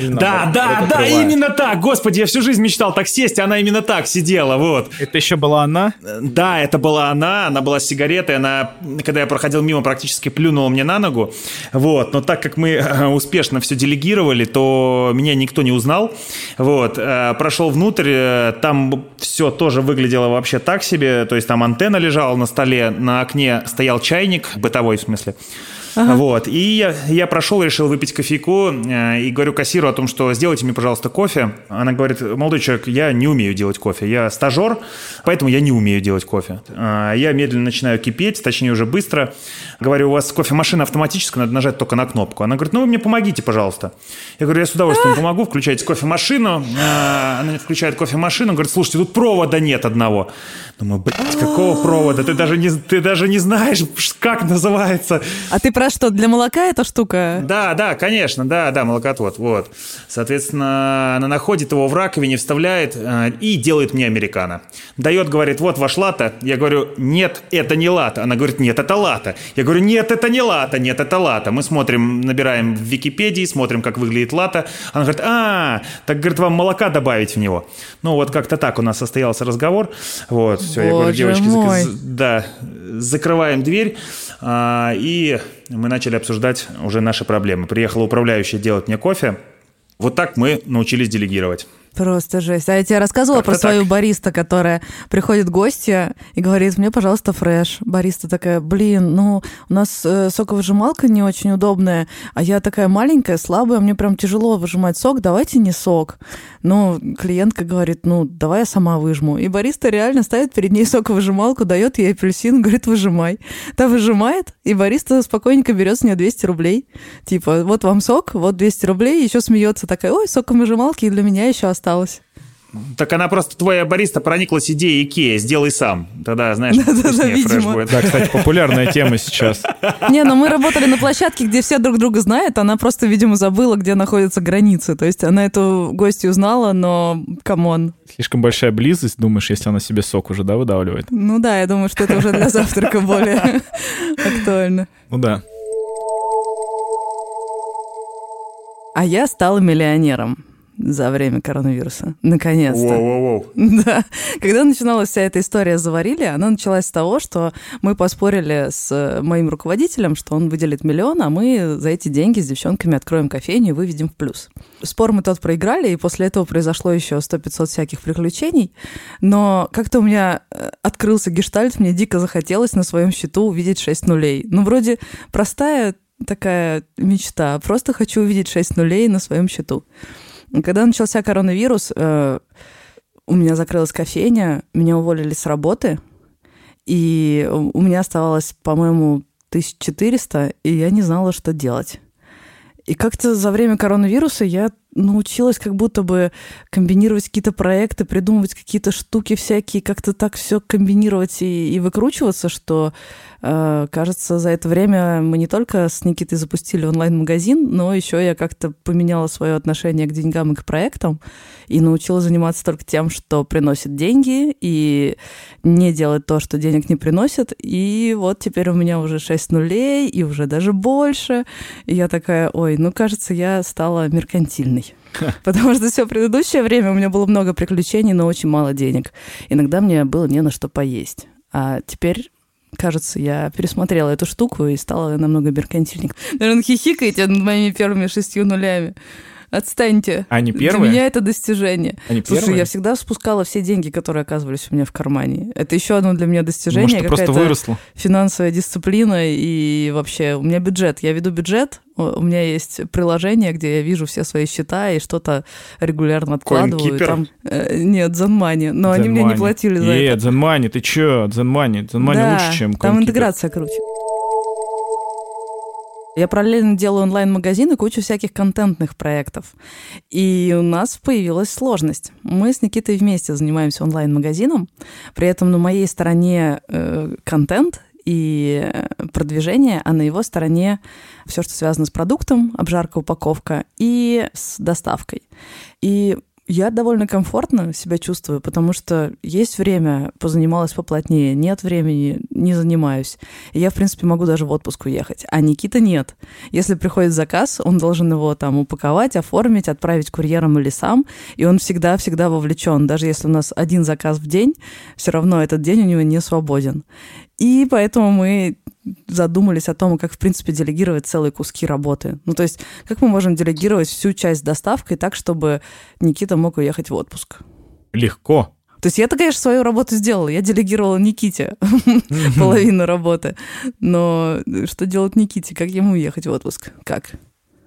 Да, 0.01 0.51
да, 0.53 0.87
да, 0.91 1.07
именно 1.07 1.51
так. 1.51 1.81
Господи, 1.81 2.21
я 2.21 2.27
всю 2.27 2.43
жизнь 2.43 2.61
мечтал 2.63 2.95
так 2.95 3.07
сесть, 3.07 3.39
она 3.39 3.59
именно 3.59 3.83
так 3.83 4.07
сидела, 4.07 4.57
вот. 4.57 4.91
Это 4.99 5.19
еще 5.19 5.37
была 5.37 5.65
она? 5.65 5.95
Да, 6.23 6.61
это 6.61 6.79
была 6.79 7.11
она, 7.11 7.47
она 7.47 7.61
была 7.61 7.81
с 7.81 7.87
сигаретой, 7.87 8.37
она, 8.37 8.73
когда 9.05 9.21
я 9.21 9.27
проходил 9.27 9.63
мимо, 9.63 9.83
практически 9.83 10.29
плюнула 10.31 10.69
мне 10.69 10.85
на 10.85 10.99
ногу, 10.99 11.33
вот. 11.73 12.13
Но 12.13 12.23
так 12.23 12.43
как 12.43 12.57
мы 12.57 12.71
э, 12.71 13.07
успешно 13.07 13.61
все 13.61 13.75
делегировали, 13.75 14.45
то 14.45 15.13
меня 15.15 15.35
никто 15.35 15.63
не 15.63 15.73
узнал, 15.73 16.13
вот. 16.59 16.99
Э, 16.99 17.35
прошел 17.39 17.71
внутрь, 17.71 18.09
э, 18.09 18.53
там 18.63 19.05
все 19.19 19.51
тоже 19.51 19.83
выглядело 19.83 20.29
вообще 20.29 20.59
так 20.59 20.83
себе, 20.83 21.25
то 21.27 21.37
есть 21.37 21.47
там 21.47 21.63
антенна 21.63 21.97
лежала 21.97 22.37
на 22.37 22.47
столе, 22.47 22.91
на 22.91 23.21
окне 23.21 23.63
стоял 23.67 24.01
чайник, 24.01 24.30
чайник, 24.31 24.57
бытовой 24.57 24.97
в 24.97 25.01
смысле. 25.01 25.35
Ага. 25.97 26.15
Вот. 26.15 26.49
И 26.49 26.77
я, 26.77 26.95
я 27.09 27.27
прошел, 27.27 27.63
решил 27.63 27.89
выпить 27.89 28.13
кофейку 28.13 28.71
э, 28.71 29.21
и 29.21 29.31
говорю 29.31 29.53
кассиру 29.53 29.89
о 29.89 29.93
том, 29.93 30.09
что 30.09 30.33
сделайте 30.35 30.65
мне, 30.65 30.75
пожалуйста, 30.75 31.09
кофе. 31.09 31.53
Она 31.69 31.93
говорит, 31.93 32.21
молодой 32.21 32.61
человек, 32.61 32.87
я 32.89 33.13
не 33.13 33.27
умею 33.29 33.55
делать 33.55 33.79
кофе. 33.79 34.09
Я 34.09 34.31
стажер, 34.31 34.79
поэтому 35.25 35.51
я 35.51 35.61
не 35.61 35.73
умею 35.73 36.01
делать 36.01 36.25
кофе. 36.25 36.61
Э, 36.69 37.15
я 37.17 37.33
медленно 37.33 37.65
начинаю 37.65 37.99
кипеть, 37.99 38.43
точнее 38.43 38.73
уже 38.73 38.87
быстро. 38.87 39.35
Говорю, 39.81 40.11
у 40.11 40.13
вас 40.13 40.33
кофемашина 40.33 40.85
автоматическая, 40.85 41.43
надо 41.43 41.55
нажать 41.55 41.79
только 41.79 41.97
на 41.97 42.07
кнопку. 42.07 42.45
Она 42.45 42.57
говорит, 42.57 42.73
ну 42.73 42.81
вы 42.81 42.87
мне 42.87 42.99
помогите, 42.99 43.43
пожалуйста. 43.43 43.93
Я 44.39 44.47
говорю, 44.47 44.61
я 44.61 44.67
с 44.67 44.73
удовольствием 44.73 45.17
помогу, 45.17 45.45
включайте 45.45 45.85
кофемашину. 45.85 46.65
Э, 46.79 47.41
она 47.41 47.59
включает 47.59 47.97
кофемашину, 47.97 48.53
говорит, 48.53 48.71
слушайте, 48.71 48.99
тут 48.99 49.13
провода 49.13 49.61
нет 49.61 49.85
одного. 49.85 50.31
Думаю, 50.79 51.01
блядь, 51.01 51.39
какого 51.39 51.83
провода? 51.83 52.25
Ты 52.25 52.35
даже 52.35 52.57
не, 52.57 52.71
ты 52.71 53.01
даже 53.01 53.29
не 53.29 53.39
знаешь, 53.39 53.83
как 54.19 54.45
называется. 54.45 55.23
А 55.51 55.59
ты 55.59 55.73
про 55.81 55.89
что, 55.89 56.11
для 56.11 56.29
молока 56.29 56.67
эта 56.67 56.85
штука? 56.85 57.41
Да, 57.43 57.73
да, 57.73 57.95
конечно, 57.95 58.47
да, 58.47 58.71
да, 58.71 58.85
молокотвод, 58.85 59.39
вот. 59.39 59.75
Соответственно, 60.09 61.17
она 61.17 61.27
находит 61.27 61.73
его 61.73 61.89
в 61.89 61.95
раковине, 61.95 62.37
вставляет 62.37 62.95
э, 62.97 63.31
и 63.41 63.57
делает 63.57 63.95
мне 63.95 64.05
американо. 64.05 64.61
Дает, 64.99 65.31
говорит, 65.31 65.59
вот 65.59 65.79
ваш 65.79 65.97
лата. 65.97 66.35
Я 66.43 66.59
говорю, 66.59 66.91
нет, 66.99 67.43
это 67.51 67.77
не 67.77 67.89
лата. 67.89 68.23
Она 68.23 68.37
говорит, 68.37 68.61
нет, 68.61 68.79
это 68.79 68.95
лата. 68.95 69.37
Я 69.57 69.65
говорю, 69.65 69.81
нет, 69.81 70.13
это 70.13 70.29
не 70.29 70.43
лата, 70.43 70.79
нет, 70.79 71.01
это 71.01 71.17
лата. 71.17 71.51
Мы 71.51 71.63
смотрим, 71.63 72.21
набираем 72.21 72.77
в 72.77 72.83
Википедии, 72.83 73.47
смотрим, 73.47 73.81
как 73.81 73.97
выглядит 73.97 74.35
лата. 74.35 74.67
Она 74.93 75.05
говорит, 75.05 75.23
а, 75.25 75.81
так, 76.05 76.21
говорит, 76.21 76.41
вам 76.41 76.53
молока 76.53 76.91
добавить 76.91 77.37
в 77.37 77.39
него. 77.39 77.67
Ну, 78.03 78.17
вот 78.17 78.31
как-то 78.31 78.59
так 78.59 78.79
у 78.79 78.83
нас 78.83 78.99
состоялся 78.99 79.47
разговор. 79.47 79.89
Вот, 80.29 80.61
все, 80.61 80.83
Боже 80.83 80.85
я 80.85 80.91
говорю, 80.91 81.17
девочки, 81.17 81.43
мой. 81.45 81.85
да, 82.03 82.45
закрываем 82.99 83.63
дверь. 83.63 83.97
А, 84.43 84.93
и 84.95 85.41
мы 85.71 85.89
начали 85.89 86.17
обсуждать 86.17 86.69
уже 86.83 87.01
наши 87.01 87.25
проблемы. 87.25 87.67
Приехала 87.67 88.03
управляющая 88.03 88.59
делать 88.59 88.89
мне 88.89 88.99
кофе. 88.99 89.39
Вот 89.99 90.15
так 90.15 90.37
мы 90.37 90.61
научились 90.67 91.09
делегировать. 91.09 91.67
Просто 91.95 92.41
жесть. 92.41 92.69
А 92.69 92.77
я 92.77 92.85
тебе 92.85 92.99
рассказывала 92.99 93.43
про 93.43 93.55
свою 93.57 93.81
так. 93.81 93.89
бариста, 93.89 94.33
которая 94.33 94.81
приходит 95.09 95.51
гостья 95.51 96.15
и 96.35 96.41
говорит, 96.41 96.79
мне, 96.79 96.91
пожалуйста, 96.91 97.33
фреш. 97.33 97.79
Бариста 97.81 98.29
такая, 98.29 98.61
блин, 98.61 99.15
ну, 99.15 99.43
у 99.69 99.75
нас 99.75 100.03
э, 100.05 100.31
соковыжималка 100.31 101.09
не 101.09 101.23
очень 101.23 101.51
удобная, 101.51 102.07
а 102.35 102.43
я 102.43 102.61
такая 102.61 102.87
маленькая, 102.87 103.39
слабая, 103.39 103.81
мне 103.81 103.95
прям 103.95 104.17
тяжело 104.17 104.57
выжимать 104.57 104.97
сок, 104.97 105.21
давайте 105.21 105.59
не 105.59 105.73
сок. 105.73 106.19
Ну, 106.63 107.01
клиентка 107.19 107.65
говорит, 107.65 108.07
ну, 108.07 108.25
давай 108.25 108.61
я 108.61 108.67
сама 108.67 108.99
выжму. 108.99 109.39
И 109.39 109.49
бариста 109.49 109.89
реально 109.89 110.23
ставит 110.23 110.55
перед 110.55 110.71
ней 110.71 110.87
соковыжималку, 110.87 111.65
дает 111.65 111.99
ей 111.99 112.13
апельсин, 112.13 112.63
говорит, 112.63 112.87
выжимай. 112.87 113.41
Та 113.75 113.89
выжимает, 113.89 114.55
и 114.63 114.75
бариста 114.75 115.23
спокойненько 115.23 115.73
берет 115.73 115.99
с 115.99 116.03
нее 116.05 116.15
200 116.15 116.47
рублей. 116.47 116.87
Типа, 117.25 117.65
вот 117.65 117.83
вам 117.83 118.01
сок, 118.01 118.35
вот 118.35 118.57
200 118.57 118.87
рублей, 118.87 119.25
еще 119.25 119.41
смеется 119.41 119.89
такая, 119.89 120.13
ой, 120.13 120.29
соковыжималки 120.29 121.07
и 121.07 121.11
для 121.11 121.23
меня 121.23 121.49
еще 121.49 121.67
осталось. 121.67 121.80
Так 122.97 123.13
она 123.13 123.29
просто, 123.29 123.57
твоя 123.57 123.85
бариста 123.85 124.21
прониклась 124.21 124.71
идеей 124.71 125.05
Икея, 125.05 125.39
сделай 125.39 125.71
сам. 125.71 126.09
Тогда, 126.25 126.55
знаешь, 126.55 126.77
вкуснее 126.79 127.43
фреш 127.43 127.65
будет. 127.65 127.91
Да, 127.91 128.01
кстати, 128.01 128.31
популярная 128.31 128.87
тема 128.87 129.19
сейчас. 129.19 129.63
Не, 130.11 130.23
ну 130.23 130.37
мы 130.37 130.49
работали 130.49 130.87
на 130.87 130.97
площадке, 130.97 131.47
где 131.47 131.63
все 131.63 131.79
друг 131.79 131.99
друга 131.99 132.21
знают, 132.21 132.59
она 132.59 132.77
просто, 132.77 133.07
видимо, 133.07 133.37
забыла, 133.37 133.77
где 133.77 133.95
находятся 133.95 134.41
границы. 134.41 134.95
То 134.95 135.05
есть 135.05 135.25
она 135.25 135.47
эту 135.47 135.91
гостью 135.93 136.31
узнала, 136.31 136.73
но 136.73 137.25
come 137.43 137.73
on. 137.73 137.95
Слишком 138.15 138.41
большая 138.41 138.71
близость, 138.71 139.17
думаешь, 139.19 139.51
если 139.51 139.69
она 139.69 139.81
себе 139.81 140.03
сок 140.03 140.31
уже, 140.31 140.45
да, 140.45 140.57
выдавливает? 140.57 141.07
Ну 141.11 141.41
да, 141.41 141.59
я 141.61 141.67
думаю, 141.67 141.89
что 141.89 142.05
это 142.05 142.17
уже 142.17 142.33
для 142.33 142.49
завтрака 142.49 143.01
более 143.01 143.39
актуально. 144.25 144.87
Ну 145.11 145.19
да. 145.19 145.43
А 148.95 149.05
я 149.05 149.27
стала 149.27 149.59
миллионером 149.59 150.45
за 150.83 151.11
время 151.11 151.41
коронавируса. 151.41 152.15
Наконец-то. 152.23 152.95
Воу-воу-воу. 152.95 153.47
Да. 153.85 154.05
Когда 154.41 154.65
начиналась 154.65 155.11
вся 155.11 155.23
эта 155.23 155.41
история 155.41 155.79
«Заварили», 155.79 156.25
она 156.25 156.51
началась 156.51 156.87
с 156.87 156.91
того, 156.91 157.21
что 157.21 157.53
мы 157.83 157.95
поспорили 157.95 158.69
с 158.71 159.21
моим 159.23 159.49
руководителем, 159.49 160.17
что 160.17 160.35
он 160.35 160.49
выделит 160.49 160.85
миллион, 160.85 161.23
а 161.23 161.31
мы 161.31 161.77
за 161.79 161.91
эти 161.91 162.09
деньги 162.09 162.41
с 162.41 162.49
девчонками 162.49 162.97
откроем 162.97 163.29
кофейню 163.29 163.71
и 163.71 163.73
выведем 163.73 164.09
в 164.09 164.15
плюс. 164.15 164.49
Спор 164.83 165.13
мы 165.13 165.23
тот 165.23 165.41
проиграли, 165.41 165.91
и 165.91 165.97
после 165.97 166.27
этого 166.27 166.45
произошло 166.45 166.93
еще 166.93 167.17
100-500 167.17 167.67
всяких 167.67 168.01
приключений. 168.01 168.73
Но 169.21 169.69
как-то 169.73 170.01
у 170.01 170.03
меня 170.03 170.43
э, 170.51 170.71
открылся 170.83 171.31
гештальт, 171.31 171.79
мне 171.79 171.93
дико 171.93 172.19
захотелось 172.19 172.73
на 172.73 172.83
своем 172.83 173.11
счету 173.11 173.45
увидеть 173.45 173.79
6 173.79 174.07
нулей. 174.07 174.47
Ну, 174.49 174.65
вроде 174.65 174.99
простая 175.33 175.95
такая 176.27 176.85
мечта. 176.97 177.59
Просто 177.61 177.93
хочу 177.93 178.23
увидеть 178.23 178.49
6 178.49 178.77
нулей 178.77 179.09
на 179.09 179.19
своем 179.19 179.49
счету. 179.49 179.85
Когда 180.65 180.85
начался 180.85 181.23
коронавирус, 181.23 181.93
э, 181.95 182.39
у 183.27 183.35
меня 183.35 183.55
закрылась 183.55 183.93
кофейня, 183.93 184.65
меня 184.75 184.97
уволили 184.99 185.33
с 185.33 185.47
работы, 185.47 186.01
и 186.87 187.49
у 187.51 187.81
меня 187.81 188.01
оставалось, 188.01 188.55
по-моему, 188.63 189.23
1400, 189.51 190.55
и 190.65 190.73
я 190.73 190.91
не 190.91 191.03
знала, 191.03 191.33
что 191.33 191.53
делать. 191.53 192.01
И 192.87 192.95
как-то 192.95 193.35
за 193.35 193.51
время 193.53 193.77
коронавируса 193.77 194.45
я 194.45 194.71
научилась 194.95 195.59
как 195.59 195.75
будто 195.75 196.03
бы 196.03 196.33
комбинировать 196.71 197.25
какие-то 197.25 197.53
проекты, 197.53 198.05
придумывать 198.05 198.55
какие-то 198.55 198.93
штуки 198.93 199.37
всякие, 199.37 199.83
как-то 199.83 200.13
так 200.13 200.37
все 200.37 200.61
комбинировать 200.61 201.43
и, 201.43 201.75
и 201.75 201.81
выкручиваться, 201.81 202.49
что 202.49 202.93
Э, 203.43 203.87
кажется, 203.91 204.39
за 204.39 204.51
это 204.51 204.69
время 204.69 205.23
мы 205.23 205.39
не 205.39 205.47
только 205.47 205.89
с 205.89 206.05
Никитой 206.05 206.37
запустили 206.37 206.85
онлайн-магазин, 206.85 207.69
но 207.71 207.95
еще 207.95 208.25
я 208.25 208.35
как-то 208.35 208.73
поменяла 208.85 209.29
свое 209.29 209.55
отношение 209.55 210.07
к 210.07 210.13
деньгам 210.13 210.53
и 210.53 210.55
к 210.55 210.65
проектам 210.65 211.21
и 211.67 211.81
научилась 211.81 212.25
заниматься 212.25 212.65
только 212.65 212.85
тем, 212.85 213.11
что 213.11 213.45
приносит 213.45 213.95
деньги, 213.95 214.55
и 214.61 215.17
не 215.63 215.93
делать 215.93 216.27
то, 216.27 216.41
что 216.41 216.59
денег 216.59 216.89
не 216.89 216.97
приносит. 216.97 217.53
И 217.59 218.15
вот 218.19 218.41
теперь 218.41 218.71
у 218.71 218.75
меня 218.75 218.99
уже 218.99 219.19
6 219.21 219.53
нулей, 219.53 220.09
и 220.09 220.25
уже 220.25 220.47
даже 220.47 220.73
больше. 220.73 221.45
И 221.87 221.95
я 221.95 222.09
такая, 222.09 222.51
ой, 222.51 222.77
ну, 222.77 222.91
кажется, 222.91 223.35
я 223.35 223.63
стала 223.63 224.09
меркантильной. 224.09 224.80
Потому 225.45 225.75
что 225.75 225.91
все 225.91 226.07
предыдущее 226.07 226.63
время 226.63 226.91
у 226.91 226.95
меня 226.95 227.11
было 227.11 227.27
много 227.27 227.55
приключений, 227.55 228.13
но 228.13 228.27
очень 228.27 228.49
мало 228.49 228.73
денег. 228.73 229.13
Иногда 229.49 229.81
мне 229.81 230.05
было 230.05 230.27
не 230.27 230.41
на 230.43 230.51
что 230.51 230.69
поесть. 230.69 231.27
А 231.53 231.81
теперь 231.87 232.31
кажется, 232.77 233.19
я 233.19 233.51
пересмотрела 233.51 234.11
эту 234.11 234.27
штуку 234.27 234.67
и 234.67 234.77
стала 234.77 235.17
намного 235.17 235.51
меркантильнее. 235.51 236.13
Наверное, 236.39 236.63
хихикаете 236.63 237.27
над 237.27 237.43
моими 237.43 237.73
первыми 237.73 238.07
шестью 238.07 238.47
нулями. 238.47 238.95
Отстаньте. 239.51 240.27
Они 240.29 240.53
Для 240.53 240.71
первые? 240.71 240.91
меня 240.93 241.07
это 241.07 241.21
достижение. 241.21 241.97
Они 242.09 242.23
Слушай, 242.25 242.41
первые? 242.43 242.59
я 242.59 242.65
всегда 242.65 242.95
спускала 242.97 243.45
все 243.45 243.61
деньги, 243.63 243.91
которые 243.91 244.23
оказывались 244.23 244.69
у 244.71 244.75
меня 244.75 244.85
в 244.85 244.93
кармане. 244.93 245.51
Это 245.55 245.75
еще 245.75 245.97
одно 245.97 246.15
для 246.15 246.27
меня 246.27 246.43
достижение. 246.43 246.83
Может, 246.83 246.99
ты 247.01 247.09
просто 247.09 247.33
выросла? 247.33 247.79
финансовая 247.95 248.51
дисциплина 248.53 249.21
и 249.27 249.91
вообще 249.93 250.35
у 250.35 250.43
меня 250.43 250.61
бюджет. 250.61 251.01
Я 251.01 251.13
веду 251.13 251.31
бюджет, 251.31 251.81
у 251.97 252.23
меня 252.23 252.43
есть 252.43 252.81
приложение, 252.93 253.53
где 253.53 253.77
я 253.79 253.83
вижу 253.83 254.07
все 254.07 254.25
свои 254.25 254.47
счета 254.47 254.93
и 254.93 255.01
что-то 255.01 255.45
регулярно 255.81 256.37
откладываю. 256.37 256.99
Там, 256.99 257.27
э, 257.45 257.77
нет, 257.83 258.13
Zenmoney, 258.13 258.73
но 258.73 258.93
они 258.93 259.09
мне 259.09 259.25
не 259.25 259.35
платили 259.35 259.77
за 259.79 259.85
Нет, 259.85 260.19
это. 260.19 260.29
Zenmoney, 260.29 260.69
ты 260.69 260.81
чё? 260.81 261.27
Zenmoney. 261.27 261.89
Zenmoney 261.91 262.15
Да, 262.15 262.33
лучше, 262.35 262.59
чем 262.59 262.73
там 262.75 262.97
CoinKeeper. 262.97 263.03
интеграция 263.03 263.51
круче. 263.51 263.73
Я 266.17 266.27
параллельно 266.27 266.77
делаю 266.77 267.05
онлайн-магазин 267.05 267.73
и 267.73 267.77
кучу 267.77 268.01
всяких 268.01 268.33
контентных 268.33 268.97
проектов. 268.97 269.55
И 270.11 270.55
у 270.59 270.63
нас 270.63 270.99
появилась 270.99 271.51
сложность. 271.51 272.13
Мы 272.23 272.53
с 272.53 272.63
Никитой 272.63 272.97
вместе 272.97 273.37
занимаемся 273.37 273.85
онлайн-магазином. 273.85 274.69
При 275.15 275.29
этом 275.29 275.51
на 275.51 275.59
моей 275.59 275.87
стороне 275.87 276.61
э, 276.69 277.15
контент 277.25 277.83
и 278.05 278.61
э, 278.73 279.07
продвижение, 279.13 279.81
а 279.85 279.93
на 279.93 280.03
его 280.03 280.23
стороне 280.23 280.81
все, 281.27 281.43
что 281.43 281.53
связано 281.53 281.87
с 281.87 281.91
продуктом, 281.91 282.55
обжарка, 282.59 282.99
упаковка 282.99 283.65
и 283.79 284.29
с 284.33 284.57
доставкой. 284.59 285.23
И 285.81 286.19
я 286.51 286.71
довольно 286.71 287.07
комфортно 287.07 287.73
себя 287.73 287.97
чувствую, 287.97 288.41
потому 288.41 288.73
что 288.73 289.13
есть 289.23 289.59
время, 289.59 290.11
позанималась 290.19 290.73
поплотнее, 290.73 291.37
нет 291.37 291.63
времени, 291.63 292.21
не 292.31 292.55
занимаюсь. 292.55 293.19
И 293.53 293.61
я, 293.61 293.71
в 293.71 293.75
принципе, 293.75 294.07
могу 294.07 294.27
даже 294.27 294.45
в 294.45 294.51
отпуск 294.51 294.87
уехать. 294.87 295.25
А 295.31 295.41
Никита 295.41 295.79
нет. 295.79 296.17
Если 296.51 296.75
приходит 296.75 297.13
заказ, 297.13 297.61
он 297.65 297.79
должен 297.79 298.11
его 298.11 298.35
там 298.35 298.59
упаковать, 298.59 299.15
оформить, 299.15 299.69
отправить 299.69 300.11
курьером 300.11 300.59
или 300.59 300.71
сам, 300.71 301.07
и 301.37 301.45
он 301.45 301.59
всегда-всегда 301.59 302.29
вовлечен. 302.29 302.89
Даже 302.89 303.07
если 303.07 303.29
у 303.29 303.31
нас 303.31 303.53
один 303.55 303.85
заказ 303.85 304.19
в 304.19 304.27
день, 304.27 304.55
все 304.97 305.13
равно 305.13 305.43
этот 305.43 305.63
день 305.63 305.83
у 305.83 305.87
него 305.87 306.03
не 306.03 306.21
свободен. 306.21 306.83
И 307.39 307.67
поэтому 307.71 308.11
мы 308.11 308.59
задумались 309.07 309.69
о 309.69 309.75
том, 309.75 309.99
как, 309.99 310.13
в 310.13 310.19
принципе, 310.19 310.53
делегировать 310.53 311.07
целые 311.07 311.33
куски 311.33 311.67
работы. 311.67 312.19
Ну, 312.25 312.35
то 312.35 312.43
есть, 312.43 312.61
как 312.87 313.03
мы 313.03 313.09
можем 313.09 313.35
делегировать 313.35 313.89
всю 313.89 314.13
часть 314.13 314.45
доставкой 314.45 314.97
так, 314.97 315.15
чтобы 315.15 315.61
Никита 316.01 316.37
мог 316.37 316.57
уехать 316.57 316.91
в 316.91 316.95
отпуск? 316.95 317.39
Легко. 317.93 318.55
То 318.81 318.87
есть 318.87 318.99
я-то, 318.99 319.17
конечно, 319.17 319.41
свою 319.41 319.63
работу 319.63 319.95
сделала. 319.95 320.29
Я 320.29 320.41
делегировала 320.41 320.97
Никите 320.97 321.57
половину 322.39 322.87
работы. 322.87 323.37
Но 323.79 324.41
что 324.65 324.87
делать 324.87 325.17
Никите? 325.17 325.55
Как 325.55 325.69
ему 325.69 325.93
уехать 325.93 326.27
в 326.27 326.31
отпуск? 326.31 326.73
Как? 326.85 327.13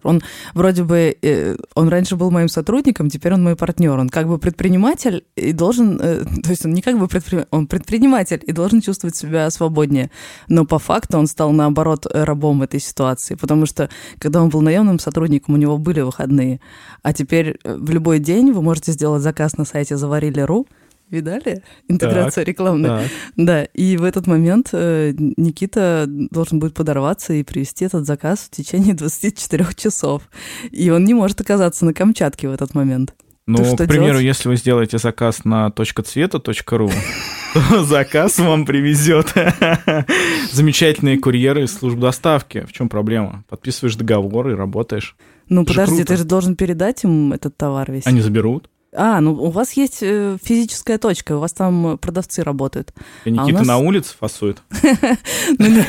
Он 0.04 0.22
вроде 0.54 0.84
бы, 0.84 1.16
э, 1.22 1.56
он 1.76 1.90
раньше 1.90 2.16
был 2.16 2.32
моим 2.32 2.50
сотрудником, 2.50 3.10
теперь 3.10 3.34
он 3.34 3.44
мой 3.44 3.56
партнер. 3.56 3.98
Он 3.98 4.10
как 4.10 4.28
бы 4.28 4.38
предприниматель 4.38 5.26
и 5.36 5.52
должен, 5.54 6.00
э, 6.02 6.24
то 6.44 6.50
есть 6.50 6.66
он 6.66 6.74
не 6.74 6.82
как 6.82 7.00
бы 7.00 7.08
предприниматель, 7.08 7.48
он 7.52 7.68
предприниматель 7.68 8.42
и 8.46 8.52
должен 8.52 8.82
чувствовать 8.82 9.16
себя 9.16 9.50
свободнее. 9.50 10.12
Но 10.48 10.66
по 10.66 10.80
факту 10.80 11.18
он 11.18 11.28
стал, 11.28 11.52
наоборот, 11.52 12.06
рабом 12.10 12.62
этой 12.64 12.80
ситуации, 12.80 13.36
потому 13.36 13.66
что, 13.66 13.90
когда 14.20 14.42
он 14.42 14.50
был 14.50 14.62
наемным 14.62 15.00
сотрудником, 15.00 15.56
у 15.56 15.58
него 15.58 15.78
были 15.78 16.02
выходные. 16.02 16.60
А 17.02 17.14
теперь 17.14 17.58
э, 17.64 17.76
в 17.76 17.90
любой 17.90 18.20
день 18.20 18.52
вы 18.52 18.62
можете 18.62 18.92
сделать 18.92 19.22
заказ 19.22 19.58
на 19.58 19.66
сайте 19.66 19.98
заварили.ру, 19.98 20.68
Видали? 21.14 21.62
Интеграция 21.88 22.44
рекламная. 22.44 23.04
Так. 23.04 23.12
Да, 23.38 23.64
и 23.66 23.98
в 23.98 24.04
этот 24.04 24.26
момент 24.26 24.70
э, 24.74 25.14
Никита 25.16 26.06
должен 26.08 26.58
будет 26.58 26.74
подорваться 26.74 27.34
и 27.34 27.44
привести 27.44 27.86
этот 27.86 28.08
заказ 28.08 28.40
в 28.40 28.50
течение 28.50 28.94
24 28.96 29.68
часов. 29.76 30.24
И 30.72 30.90
он 30.90 31.06
не 31.06 31.14
может 31.14 31.40
оказаться 31.40 31.86
на 31.86 31.94
Камчатке 31.94 32.50
в 32.50 32.52
этот 32.52 32.74
момент. 32.74 33.14
Ну, 33.46 33.76
к 33.76 33.88
примеру, 33.88 34.20
делать? 34.20 34.24
если 34.24 34.50
вы 34.50 34.56
сделаете 34.56 34.98
заказ 34.98 35.46
на 35.46 35.70
.цвета.ру, 35.70 36.90
то 37.54 37.84
заказ 37.84 38.40
вам 38.40 38.66
привезет 38.66 39.34
замечательные 40.52 41.20
курьеры 41.20 41.66
из 41.66 41.78
служб 41.78 42.00
доставки. 42.00 42.66
В 42.68 42.74
чем 42.74 42.90
проблема? 42.90 43.44
Подписываешь 43.50 43.96
договор 43.96 44.50
и 44.50 44.56
работаешь. 44.56 45.16
Ну, 45.48 45.64
подожди, 45.64 46.04
ты 46.04 46.18
же 46.18 46.24
должен 46.24 46.56
передать 46.56 47.04
им 47.04 47.34
этот 47.34 47.56
товар 47.56 47.92
весь. 47.92 48.08
Они 48.08 48.22
заберут. 48.22 48.70
А, 48.96 49.20
ну 49.22 49.34
у 49.34 49.50
вас 49.50 49.74
есть 49.74 50.00
э, 50.02 50.38
физическая 50.42 50.98
точка, 50.98 51.36
у 51.36 51.40
вас 51.40 51.54
там 51.54 51.98
продавцы 51.98 52.44
работают. 52.44 52.94
И 53.26 53.30
А 53.30 53.32
Никита 53.32 53.60
нас- 53.60 53.68
на 53.68 53.78
улице 53.78 54.16
фасует. 54.20 54.62
Ну, 55.60 55.68
нет. 55.70 55.88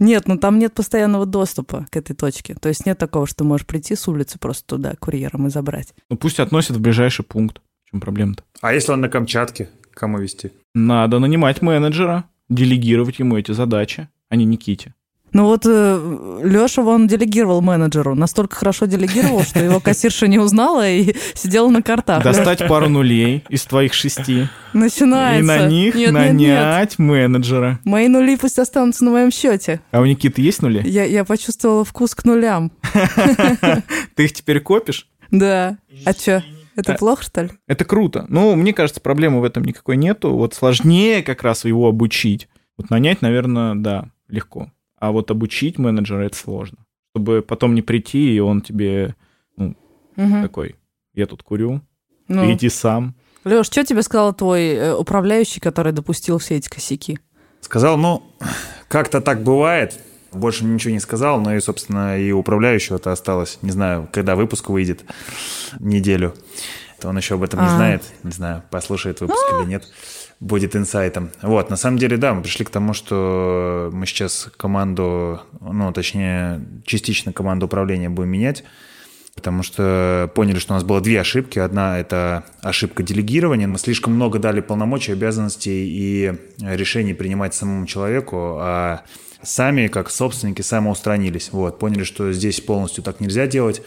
Нет, 0.00 0.28
ну 0.28 0.38
там 0.38 0.58
нет 0.58 0.72
постоянного 0.74 1.26
доступа 1.26 1.86
к 1.90 1.96
этой 1.96 2.14
точке. 2.14 2.54
То 2.54 2.68
есть 2.68 2.86
нет 2.86 2.98
такого, 2.98 3.26
что 3.26 3.38
ты 3.38 3.44
можешь 3.44 3.66
прийти 3.66 3.94
с 3.96 4.08
улицы 4.08 4.38
просто 4.38 4.66
туда 4.66 4.94
курьером 4.98 5.46
и 5.46 5.50
забрать. 5.50 5.94
Ну, 6.10 6.16
пусть 6.16 6.40
относят 6.40 6.76
в 6.76 6.80
ближайший 6.80 7.24
пункт. 7.24 7.60
В 7.84 7.90
чем 7.90 8.00
проблема-то? 8.00 8.42
А 8.60 8.72
если 8.74 8.92
он 8.92 9.00
на 9.00 9.08
Камчатке? 9.08 9.68
Кому 9.92 10.18
вести? 10.18 10.52
Надо 10.74 11.18
нанимать 11.18 11.62
менеджера, 11.62 12.24
делегировать 12.48 13.18
ему 13.18 13.36
эти 13.36 13.52
задачи, 13.52 14.08
а 14.28 14.36
не 14.36 14.44
Никите. 14.44 14.94
Ну 15.34 15.46
вот 15.46 15.66
Леша 15.66 16.80
вон 16.82 17.08
делегировал 17.08 17.60
менеджеру. 17.60 18.14
Настолько 18.14 18.54
хорошо 18.54 18.86
делегировал, 18.86 19.42
что 19.42 19.58
его 19.58 19.80
кассирша 19.80 20.28
не 20.28 20.38
узнала 20.38 20.88
и 20.88 21.14
сидела 21.34 21.68
на 21.68 21.82
картах. 21.82 22.22
Достать 22.22 22.66
пару 22.68 22.88
нулей 22.88 23.44
из 23.48 23.64
твоих 23.64 23.92
шести 23.94 24.46
Начинается. 24.72 25.40
и 25.40 25.42
на 25.42 25.68
них 25.68 25.94
Нет, 25.96 26.12
нет, 26.12 26.32
нет. 26.34 26.58
нанять 26.60 26.98
менеджера. 27.00 27.80
Мои 27.84 28.06
нули 28.08 28.36
пусть 28.36 28.58
останутся 28.60 29.04
на 29.04 29.10
моем 29.10 29.32
счете. 29.32 29.80
А 29.90 30.00
у 30.00 30.04
Никиты 30.04 30.40
есть 30.40 30.62
нули? 30.62 30.82
Я, 30.86 31.04
я 31.04 31.24
почувствовала 31.24 31.84
вкус 31.84 32.14
к 32.14 32.24
нулям. 32.24 32.70
Ты 34.14 34.24
их 34.24 34.32
теперь 34.32 34.60
копишь? 34.60 35.08
Да. 35.30 35.78
А 36.04 36.12
что? 36.12 36.44
Это 36.76 36.94
А- 36.94 36.96
плохо, 36.96 37.24
что 37.24 37.42
ли? 37.42 37.50
Это 37.66 37.84
круто. 37.84 38.24
Ну, 38.28 38.54
мне 38.54 38.72
кажется, 38.72 39.00
проблемы 39.00 39.40
в 39.40 39.44
этом 39.44 39.64
никакой 39.64 39.96
нету. 39.96 40.30
Вот 40.36 40.54
сложнее 40.54 41.22
как 41.24 41.42
раз 41.42 41.64
его 41.64 41.88
обучить. 41.88 42.48
Вот 42.76 42.90
нанять, 42.90 43.20
наверное, 43.22 43.74
да, 43.74 44.10
легко. 44.28 44.70
А 45.04 45.12
вот 45.12 45.30
обучить 45.30 45.78
менеджера 45.78 46.22
это 46.22 46.34
сложно. 46.34 46.78
Чтобы 47.14 47.42
потом 47.42 47.74
не 47.74 47.82
прийти, 47.82 48.34
и 48.34 48.38
он 48.40 48.62
тебе 48.62 49.14
Мгм. 49.58 49.76
такой, 50.42 50.76
я 51.12 51.26
тут 51.26 51.42
курю, 51.42 51.82
Ну, 52.28 52.50
иди 52.50 52.70
сам. 52.70 53.14
Леш, 53.44 53.66
что 53.66 53.84
тебе 53.84 54.02
сказал 54.02 54.32
твой 54.32 54.68
э, 54.68 54.94
управляющий, 54.94 55.60
который 55.60 55.92
допустил 55.92 56.38
все 56.38 56.54
эти 56.56 56.70
косяки? 56.70 57.18
Сказал, 57.60 57.98
ну, 57.98 58.22
как-то 58.88 59.20
так 59.20 59.42
бывает. 59.42 60.00
Больше 60.32 60.64
ничего 60.64 60.94
не 60.94 61.00
сказал, 61.00 61.38
но 61.38 61.54
и, 61.54 61.60
собственно, 61.60 62.18
и 62.18 62.32
управляющего-то 62.32 63.12
осталось. 63.12 63.58
Не 63.60 63.72
знаю, 63.72 64.08
когда 64.10 64.36
выпуск 64.36 64.70
выйдет, 64.70 65.04
неделю. 65.80 66.34
То 66.98 67.08
он 67.10 67.16
еще 67.18 67.34
об 67.34 67.42
этом 67.42 67.60
не 67.60 67.66
А. 67.66 67.76
знает. 67.76 68.02
Не 68.22 68.30
знаю, 68.32 68.62
послушает 68.70 69.20
выпуск 69.20 69.42
или 69.60 69.68
нет. 69.68 69.84
Будет 70.40 70.76
инсайтом. 70.76 71.30
Вот, 71.42 71.70
на 71.70 71.76
самом 71.76 71.98
деле, 71.98 72.16
да, 72.16 72.34
мы 72.34 72.42
пришли 72.42 72.64
к 72.64 72.70
тому, 72.70 72.92
что 72.92 73.90
мы 73.92 74.04
сейчас 74.06 74.48
команду, 74.56 75.40
ну, 75.60 75.92
точнее, 75.92 76.60
частично 76.84 77.32
команду 77.32 77.66
управления 77.66 78.08
будем 78.08 78.30
менять. 78.30 78.64
Потому 79.34 79.64
что 79.64 80.30
поняли, 80.34 80.58
что 80.58 80.74
у 80.74 80.76
нас 80.76 80.84
было 80.84 81.00
две 81.00 81.20
ошибки. 81.20 81.58
Одна– 81.58 81.98
это 82.00 82.44
ошибка 82.62 83.02
делегирования. 83.02 83.66
Мы 83.66 83.78
слишком 83.78 84.14
много 84.14 84.38
дали 84.38 84.60
полномочий, 84.60 85.12
обязанностей 85.12 85.88
и 85.88 86.32
решений 86.60 87.14
принимать 87.14 87.52
самому 87.52 87.86
человеку, 87.86 88.58
а 88.60 89.02
сами, 89.42 89.88
как 89.88 90.10
собственники, 90.10 90.62
самоустранились. 90.62 91.50
Вот, 91.50 91.80
поняли, 91.80 92.04
что 92.04 92.32
здесь 92.32 92.60
полностью 92.60 93.02
так 93.02 93.20
нельзя 93.20 93.48
делать. 93.48 93.82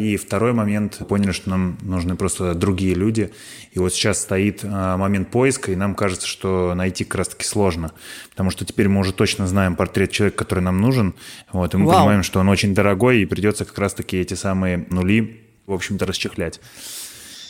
И 0.00 0.16
второй 0.16 0.54
момент, 0.54 1.02
поняли, 1.08 1.32
что 1.32 1.50
нам 1.50 1.76
нужны 1.82 2.16
просто 2.16 2.54
другие 2.54 2.94
люди. 2.94 3.30
И 3.72 3.78
вот 3.78 3.92
сейчас 3.92 4.22
стоит 4.22 4.60
а, 4.64 4.96
момент 4.96 5.30
поиска, 5.30 5.72
и 5.72 5.76
нам 5.76 5.94
кажется, 5.94 6.26
что 6.26 6.74
найти 6.74 7.04
как 7.04 7.16
раз-таки 7.16 7.44
сложно. 7.44 7.92
Потому 8.30 8.50
что 8.50 8.64
теперь 8.64 8.88
мы 8.88 9.00
уже 9.00 9.12
точно 9.12 9.46
знаем 9.46 9.76
портрет 9.76 10.10
человека, 10.10 10.38
который 10.38 10.60
нам 10.60 10.80
нужен. 10.80 11.14
Вот, 11.52 11.74
и 11.74 11.76
мы 11.76 11.86
Вау. 11.86 11.98
понимаем, 11.98 12.22
что 12.22 12.40
он 12.40 12.48
очень 12.48 12.74
дорогой, 12.74 13.20
и 13.20 13.26
придется 13.26 13.66
как 13.66 13.78
раз-таки 13.78 14.16
эти 14.16 14.34
самые 14.34 14.86
нули, 14.88 15.42
в 15.66 15.72
общем-то, 15.74 16.06
расчехлять. 16.06 16.60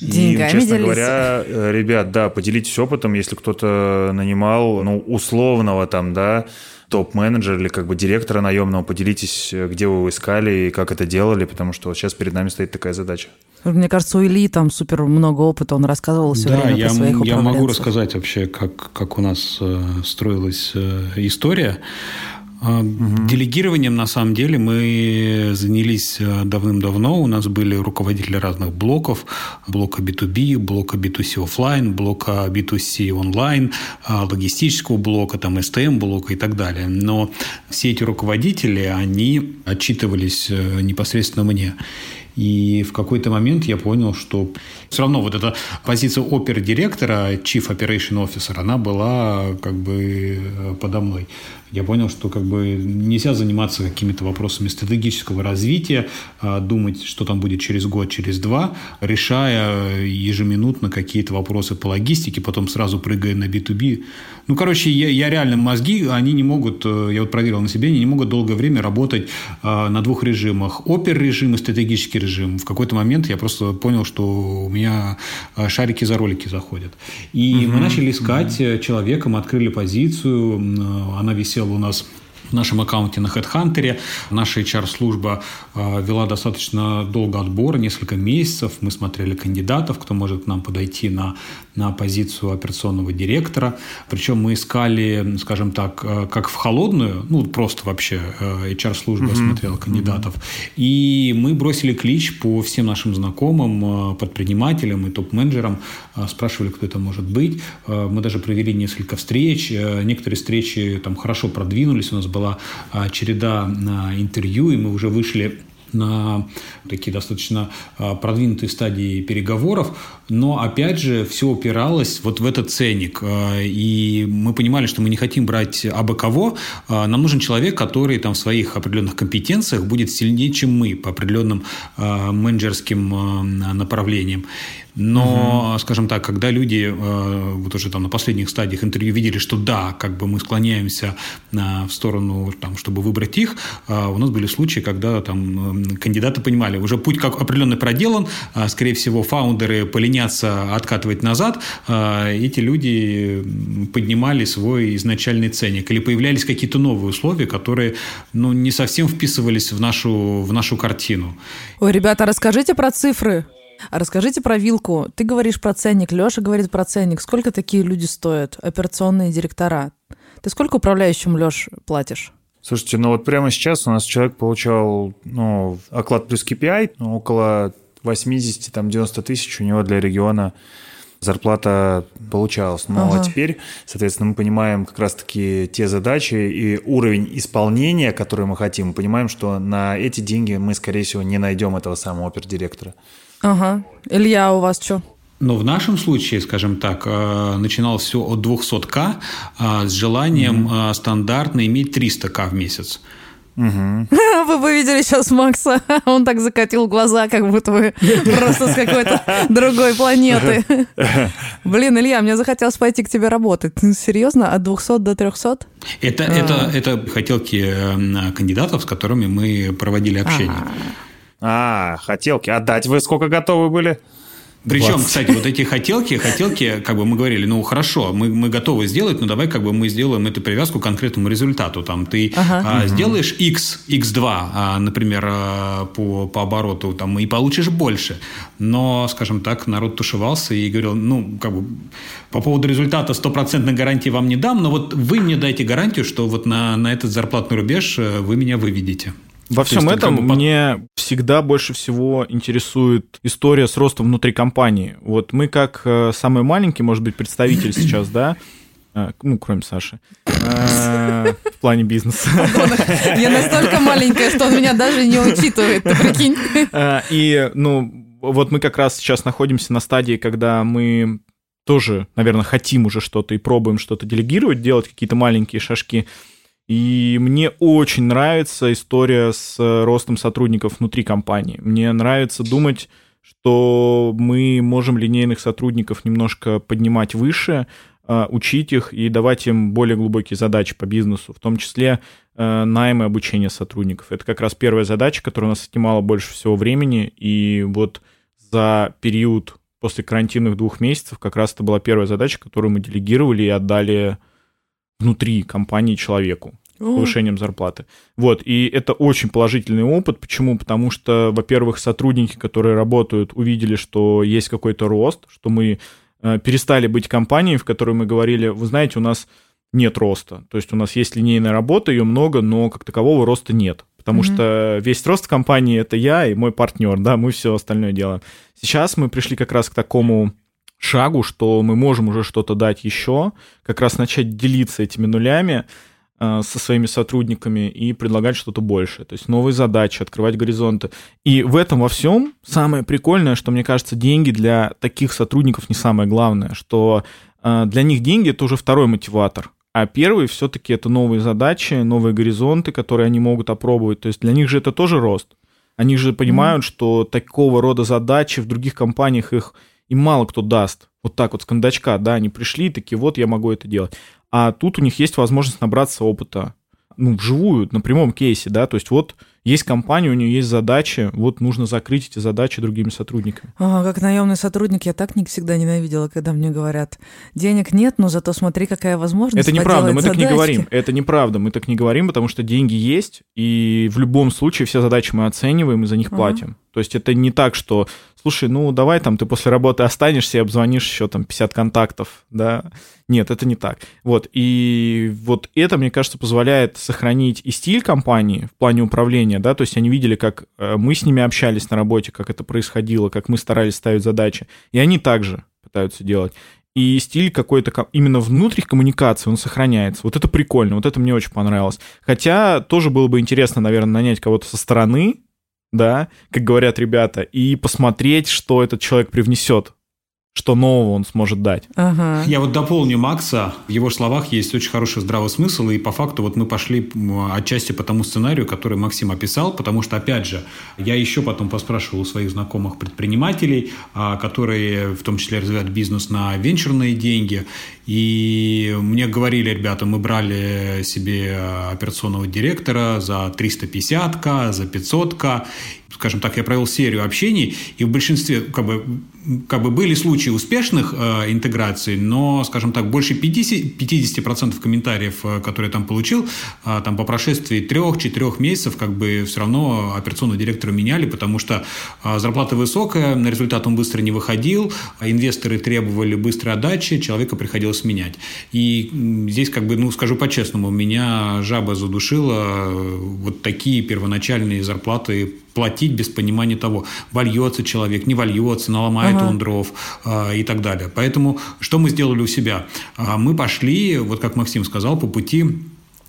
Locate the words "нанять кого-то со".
413.95-414.57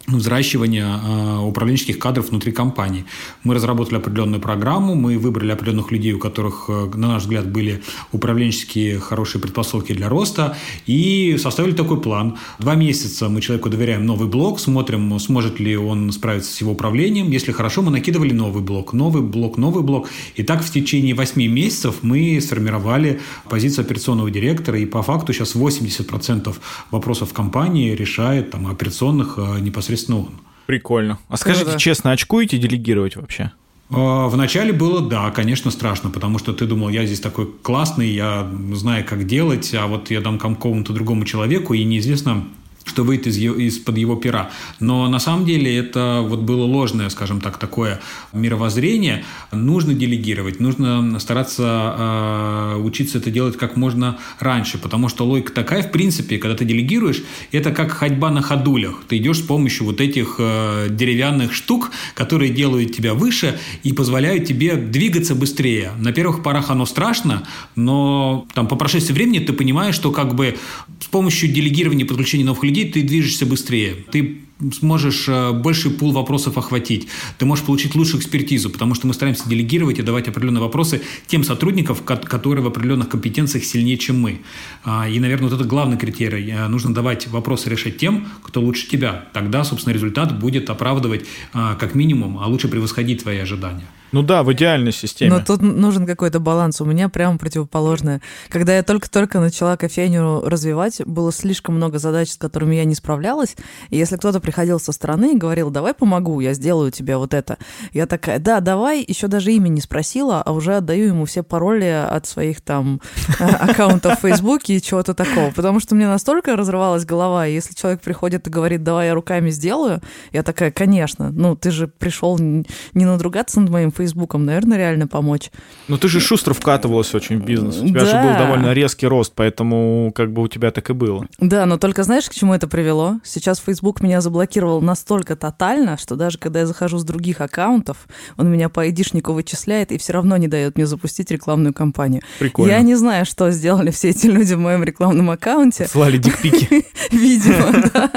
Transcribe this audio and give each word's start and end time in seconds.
взращивания 0.08 0.88
э, 0.88 1.38
управленческих 1.40 2.00
кадров 2.00 2.30
внутри 2.30 2.52
компании. 2.52 3.06
Мы 3.44 3.56
разработали 3.56 3.98
определенную 3.98 4.42
программу, 4.42 4.96
мы 4.96 5.18
выбрали 5.18 5.52
определенных 5.52 5.92
людей, 5.92 6.14
у 6.14 6.20
которых, 6.20 6.66
э, 6.70 6.90
на 6.96 7.10
наш 7.10 7.24
взгляд, 7.24 7.48
были 7.48 7.84
управленческие 8.12 9.00
хорошие 9.00 9.42
предпосылки 9.42 9.94
для 9.94 10.10
роста, 10.10 10.58
и 10.86 11.38
составили 11.38 11.74
такой 11.74 12.02
план. 12.02 12.38
Два 12.60 12.76
месяца 12.76 13.30
мы 13.30 13.42
человеку 13.42 13.70
доверяем 13.70 14.06
новый 14.06 14.28
блок, 14.28 14.60
смотрим, 14.60 15.20
сможет 15.20 15.60
ли 15.60 15.78
он 15.78 16.12
справиться 16.12 16.52
с 16.52 16.62
его 16.62 16.72
управлением. 16.72 17.30
Если 17.30 17.52
хорошо, 17.52 17.82
мы 17.82 17.92
накидывали 17.92 18.34
новый 18.34 18.64
блок, 18.64 18.94
новый 18.94 19.22
блок, 19.22 19.58
новый 19.58 19.84
блок. 19.84 20.10
И 20.36 20.44
так 20.44 20.64
в 20.64 20.72
течение 20.72 21.14
восьми 21.14 21.48
месяцев 21.48 21.98
мы 22.02 22.40
сформировали 22.42 23.22
позицию 23.50 23.86
операционного 23.86 24.32
директора, 24.32 24.80
и 24.80 24.86
по 24.86 25.04
факту 25.04 25.34
сейчас 25.34 25.56
80% 25.56 26.56
вопросов 26.90 27.34
компании 27.34 27.94
решает 27.94 28.52
там, 28.52 28.68
операционных 28.68 29.36
э, 29.38 29.60
непосредственно 29.60 29.90
непосредственно 29.91 30.19
он. 30.19 30.30
Прикольно. 30.65 31.19
А 31.27 31.38
скажите 31.38 31.65
да, 31.65 31.71
да. 31.73 31.77
честно, 31.77 32.12
очкуете 32.12 32.58
делегировать 32.58 33.15
вообще? 33.15 33.51
А, 33.89 34.27
Вначале 34.27 34.71
было, 34.71 35.01
да, 35.01 35.32
конечно, 35.32 35.69
страшно, 35.71 36.10
потому 36.10 36.39
что 36.39 36.54
ты 36.54 36.65
думал, 36.65 36.89
я 36.89 37.06
здесь 37.06 37.19
такой 37.19 37.47
классный, 37.62 38.10
я 38.10 38.49
знаю, 38.73 39.06
как 39.06 39.25
делать, 39.25 39.73
а 39.73 39.88
вот 39.88 40.12
я 40.12 40.21
дам 40.21 40.38
какому-то 40.38 40.93
другому 40.93 41.25
человеку, 41.25 41.73
и 41.73 41.84
неизвестно, 41.84 42.45
что 42.91 43.04
выйдет 43.04 43.27
из, 43.27 43.38
из-под 43.38 43.97
его 43.97 44.15
пера. 44.15 44.51
Но 44.80 45.08
на 45.08 45.19
самом 45.19 45.45
деле 45.45 45.75
это 45.75 46.23
вот 46.27 46.41
было 46.41 46.63
ложное, 46.63 47.10
скажем 47.10 47.39
так, 47.39 47.58
такое 47.58 48.01
мировоззрение. 48.34 49.23
Нужно 49.51 49.93
делегировать, 49.93 50.60
нужно 50.60 51.19
стараться 51.19 51.95
э, 51.97 52.75
учиться 52.84 53.17
это 53.17 53.32
делать 53.32 53.58
как 53.58 53.77
можно 53.77 54.19
раньше, 54.39 54.77
потому 54.77 55.08
что 55.08 55.25
логика 55.25 55.54
такая, 55.54 55.84
в 55.84 55.91
принципе, 55.91 56.38
когда 56.38 56.58
ты 56.58 56.65
делегируешь, 56.65 57.23
это 57.51 57.71
как 57.71 57.91
ходьба 57.91 58.30
на 58.30 58.41
ходулях. 58.41 59.04
Ты 59.08 59.17
идешь 59.17 59.38
с 59.38 59.41
помощью 59.41 59.86
вот 59.86 60.01
этих 60.01 60.36
э, 60.38 60.88
деревянных 60.89 61.54
штук, 61.54 61.91
которые 62.13 62.51
делают 62.51 62.93
тебя 62.93 63.13
выше 63.13 63.58
и 63.84 63.93
позволяют 63.93 64.45
тебе 64.45 64.75
двигаться 64.75 65.34
быстрее. 65.34 65.93
На 65.97 66.12
первых 66.12 66.43
порах 66.43 66.69
оно 66.69 66.86
страшно, 66.86 67.43
но 67.75 68.45
там 68.54 68.67
по 68.67 68.75
прошествии 68.75 69.13
времени 69.13 69.39
ты 69.39 69.54
понимаешь, 69.54 69.95
что 69.95 70.12
как 70.12 70.36
бы 70.36 70.58
с 70.99 71.06
помощью 71.06 71.49
делегирования 71.49 72.06
подключения 72.06 72.45
новых 72.45 72.63
людей 72.63 72.81
ты 72.86 73.02
движешься 73.04 73.46
быстрее. 73.46 73.96
Ты 74.12 74.41
сможешь 74.74 75.28
э, 75.28 75.52
больший 75.52 75.91
пул 75.91 76.12
вопросов 76.12 76.58
охватить. 76.58 77.08
Ты 77.38 77.46
можешь 77.46 77.65
получить 77.65 77.96
лучшую 77.96 78.22
экспертизу, 78.22 78.70
потому 78.70 78.94
что 78.94 79.08
мы 79.08 79.13
стараемся 79.13 79.50
делегировать 79.50 80.00
и 80.00 80.04
давать 80.04 80.28
определенные 80.28 80.62
вопросы 80.62 81.02
тем 81.28 81.44
сотрудникам, 81.44 81.96
которые 81.96 82.63
в 82.63 82.67
определенных 82.67 83.10
компетенциях 83.10 83.63
сильнее, 83.63 83.98
чем 83.98 84.20
мы. 84.20 84.41
А, 84.84 85.10
и, 85.10 85.20
наверное, 85.20 85.50
вот 85.50 85.60
это 85.60 85.67
главный 85.67 85.98
критерий. 85.98 86.52
Э, 86.52 86.67
нужно 86.67 86.94
давать 86.94 87.28
вопросы 87.28 87.70
решать 87.70 87.98
тем, 87.98 88.28
кто 88.44 88.62
лучше 88.62 88.88
тебя. 88.88 89.30
Тогда, 89.34 89.63
собственно, 89.63 89.94
результат 89.94 90.39
будет 90.39 90.70
оправдывать 90.70 91.26
а, 91.54 91.76
как 91.76 91.96
минимум, 91.96 92.38
а 92.39 92.48
лучше 92.48 92.67
превосходить 92.67 93.24
твои 93.24 93.38
ожидания. 93.38 93.88
Ну 94.12 94.24
да, 94.24 94.43
в 94.43 94.52
идеальной 94.52 94.91
системе. 94.91 95.32
Но 95.32 95.43
тут 95.43 95.62
нужен 95.62 96.06
какой-то 96.06 96.39
баланс. 96.39 96.82
У 96.82 96.86
меня 96.86 97.08
прямо 97.08 97.38
противоположное. 97.38 98.21
Когда 98.50 98.76
я 98.76 98.84
только-только 98.84 99.39
начала 99.39 99.78
кофейню 99.78 100.41
развивать, 100.41 101.02
было 101.06 101.32
слишком 101.32 101.76
много 101.76 101.97
задач, 101.97 102.32
с 102.32 102.38
которыми 102.38 102.76
я 102.76 102.84
не 102.84 102.95
справлялась. 102.95 103.56
И 103.89 103.97
если 103.97 104.17
кто-то 104.17 104.39
приходил 104.39 104.80
со 104.80 104.91
стороны 104.91 105.34
и 105.34 105.38
говорил, 105.38 105.69
давай 105.69 105.93
помогу, 105.93 106.41
я 106.41 106.54
сделаю 106.54 106.91
тебе 106.91 107.15
вот 107.15 107.34
это. 107.34 107.58
Я 107.93 108.06
такая, 108.06 108.39
да, 108.39 108.60
давай, 108.60 109.04
еще 109.08 109.28
даже 109.28 109.54
имя 109.54 109.69
не 109.69 109.82
спросила, 109.82 110.41
а 110.41 110.52
уже 110.52 110.76
отдаю 110.76 111.08
ему 111.08 111.26
все 111.26 111.41
пароли 111.41 112.06
от 112.10 112.26
своих 112.26 112.62
там 112.62 113.00
а, 113.39 113.69
аккаунтов 113.69 114.19
в 114.19 114.21
Фейсбуке 114.21 114.76
и 114.76 114.82
чего-то 114.82 115.13
такого. 115.13 115.52
Потому 115.52 115.80
что 115.80 115.95
мне 115.95 116.08
настолько 116.08 116.58
разрывалась 116.58 117.06
голова, 117.06 117.47
и 117.47 117.54
если 117.54 117.74
человек 117.74 118.02
приходит 118.02 118.47
и 118.47 118.50
говорит, 118.50 118.84
давай 118.84 119.08
я 119.08 119.13
руками 119.13 119.50
сделаю, 119.52 120.02
я 120.34 120.43
такая, 120.43 120.71
конечно, 120.71 121.32
ну 121.32 121.56
ты 121.56 121.71
же 121.71 121.88
пришел 121.88 122.38
не 122.38 122.65
надругаться 123.06 123.62
над 123.62 123.69
моим 123.69 123.91
Фейсбуком, 124.02 124.46
наверное, 124.46 124.80
реально 124.80 125.06
помочь. 125.06 125.52
Ну 125.88 125.98
ты 125.98 126.08
же 126.08 126.20
шустро 126.20 126.56
вкатывалась 126.56 127.14
очень 127.14 127.40
в 127.40 127.46
бизнес. 127.46 127.78
У 127.78 127.88
тебя 127.88 128.02
да. 128.02 128.06
же 128.08 128.28
был 128.28 128.36
довольно 128.36 128.74
резкий 128.74 129.06
рост, 129.06 129.34
поэтому 129.36 130.12
как 130.16 130.34
бы 130.34 130.42
у 130.42 130.48
тебя 130.48 130.72
так 130.72 130.90
и 130.90 130.94
было. 130.94 131.28
Да, 131.40 131.68
но 131.68 131.78
только 131.78 132.02
знаешь, 132.02 132.28
к 132.28 132.34
чему 132.34 132.56
это 132.56 132.68
привело? 132.68 133.20
Сейчас 133.24 133.60
Facebook 133.60 134.02
меня 134.02 134.22
заблокировал 134.22 134.82
настолько 134.82 135.36
тотально, 135.36 135.98
что 135.98 136.16
даже 136.16 136.40
когда 136.40 136.62
я 136.62 136.66
захожу 136.66 136.98
с 136.98 137.04
других 137.04 137.42
аккаунтов, 137.42 138.08
он 138.38 138.52
меня 138.52 138.70
по 138.70 138.82
айдишнику 138.82 139.34
вычисляет 139.34 139.92
и 139.92 140.00
все 140.00 140.14
равно 140.14 140.36
не 140.38 140.48
дает 140.48 140.78
мне 140.78 140.88
запустить 140.88 141.30
рекламную 141.30 141.74
кампанию. 141.76 142.24
Прикольно. 142.40 142.72
Я 142.72 142.82
не 142.82 142.96
знаю, 142.96 143.28
что 143.28 143.52
сделали 143.52 143.92
все 143.92 144.10
эти 144.10 144.26
люди 144.26 144.56
в 144.56 144.60
моем 144.60 144.84
рекламном 144.84 145.30
аккаунте. 145.30 145.88
Слали 145.88 146.18
дикпики. 146.18 146.88
Видимо, 147.12 147.90
да. 147.94 148.12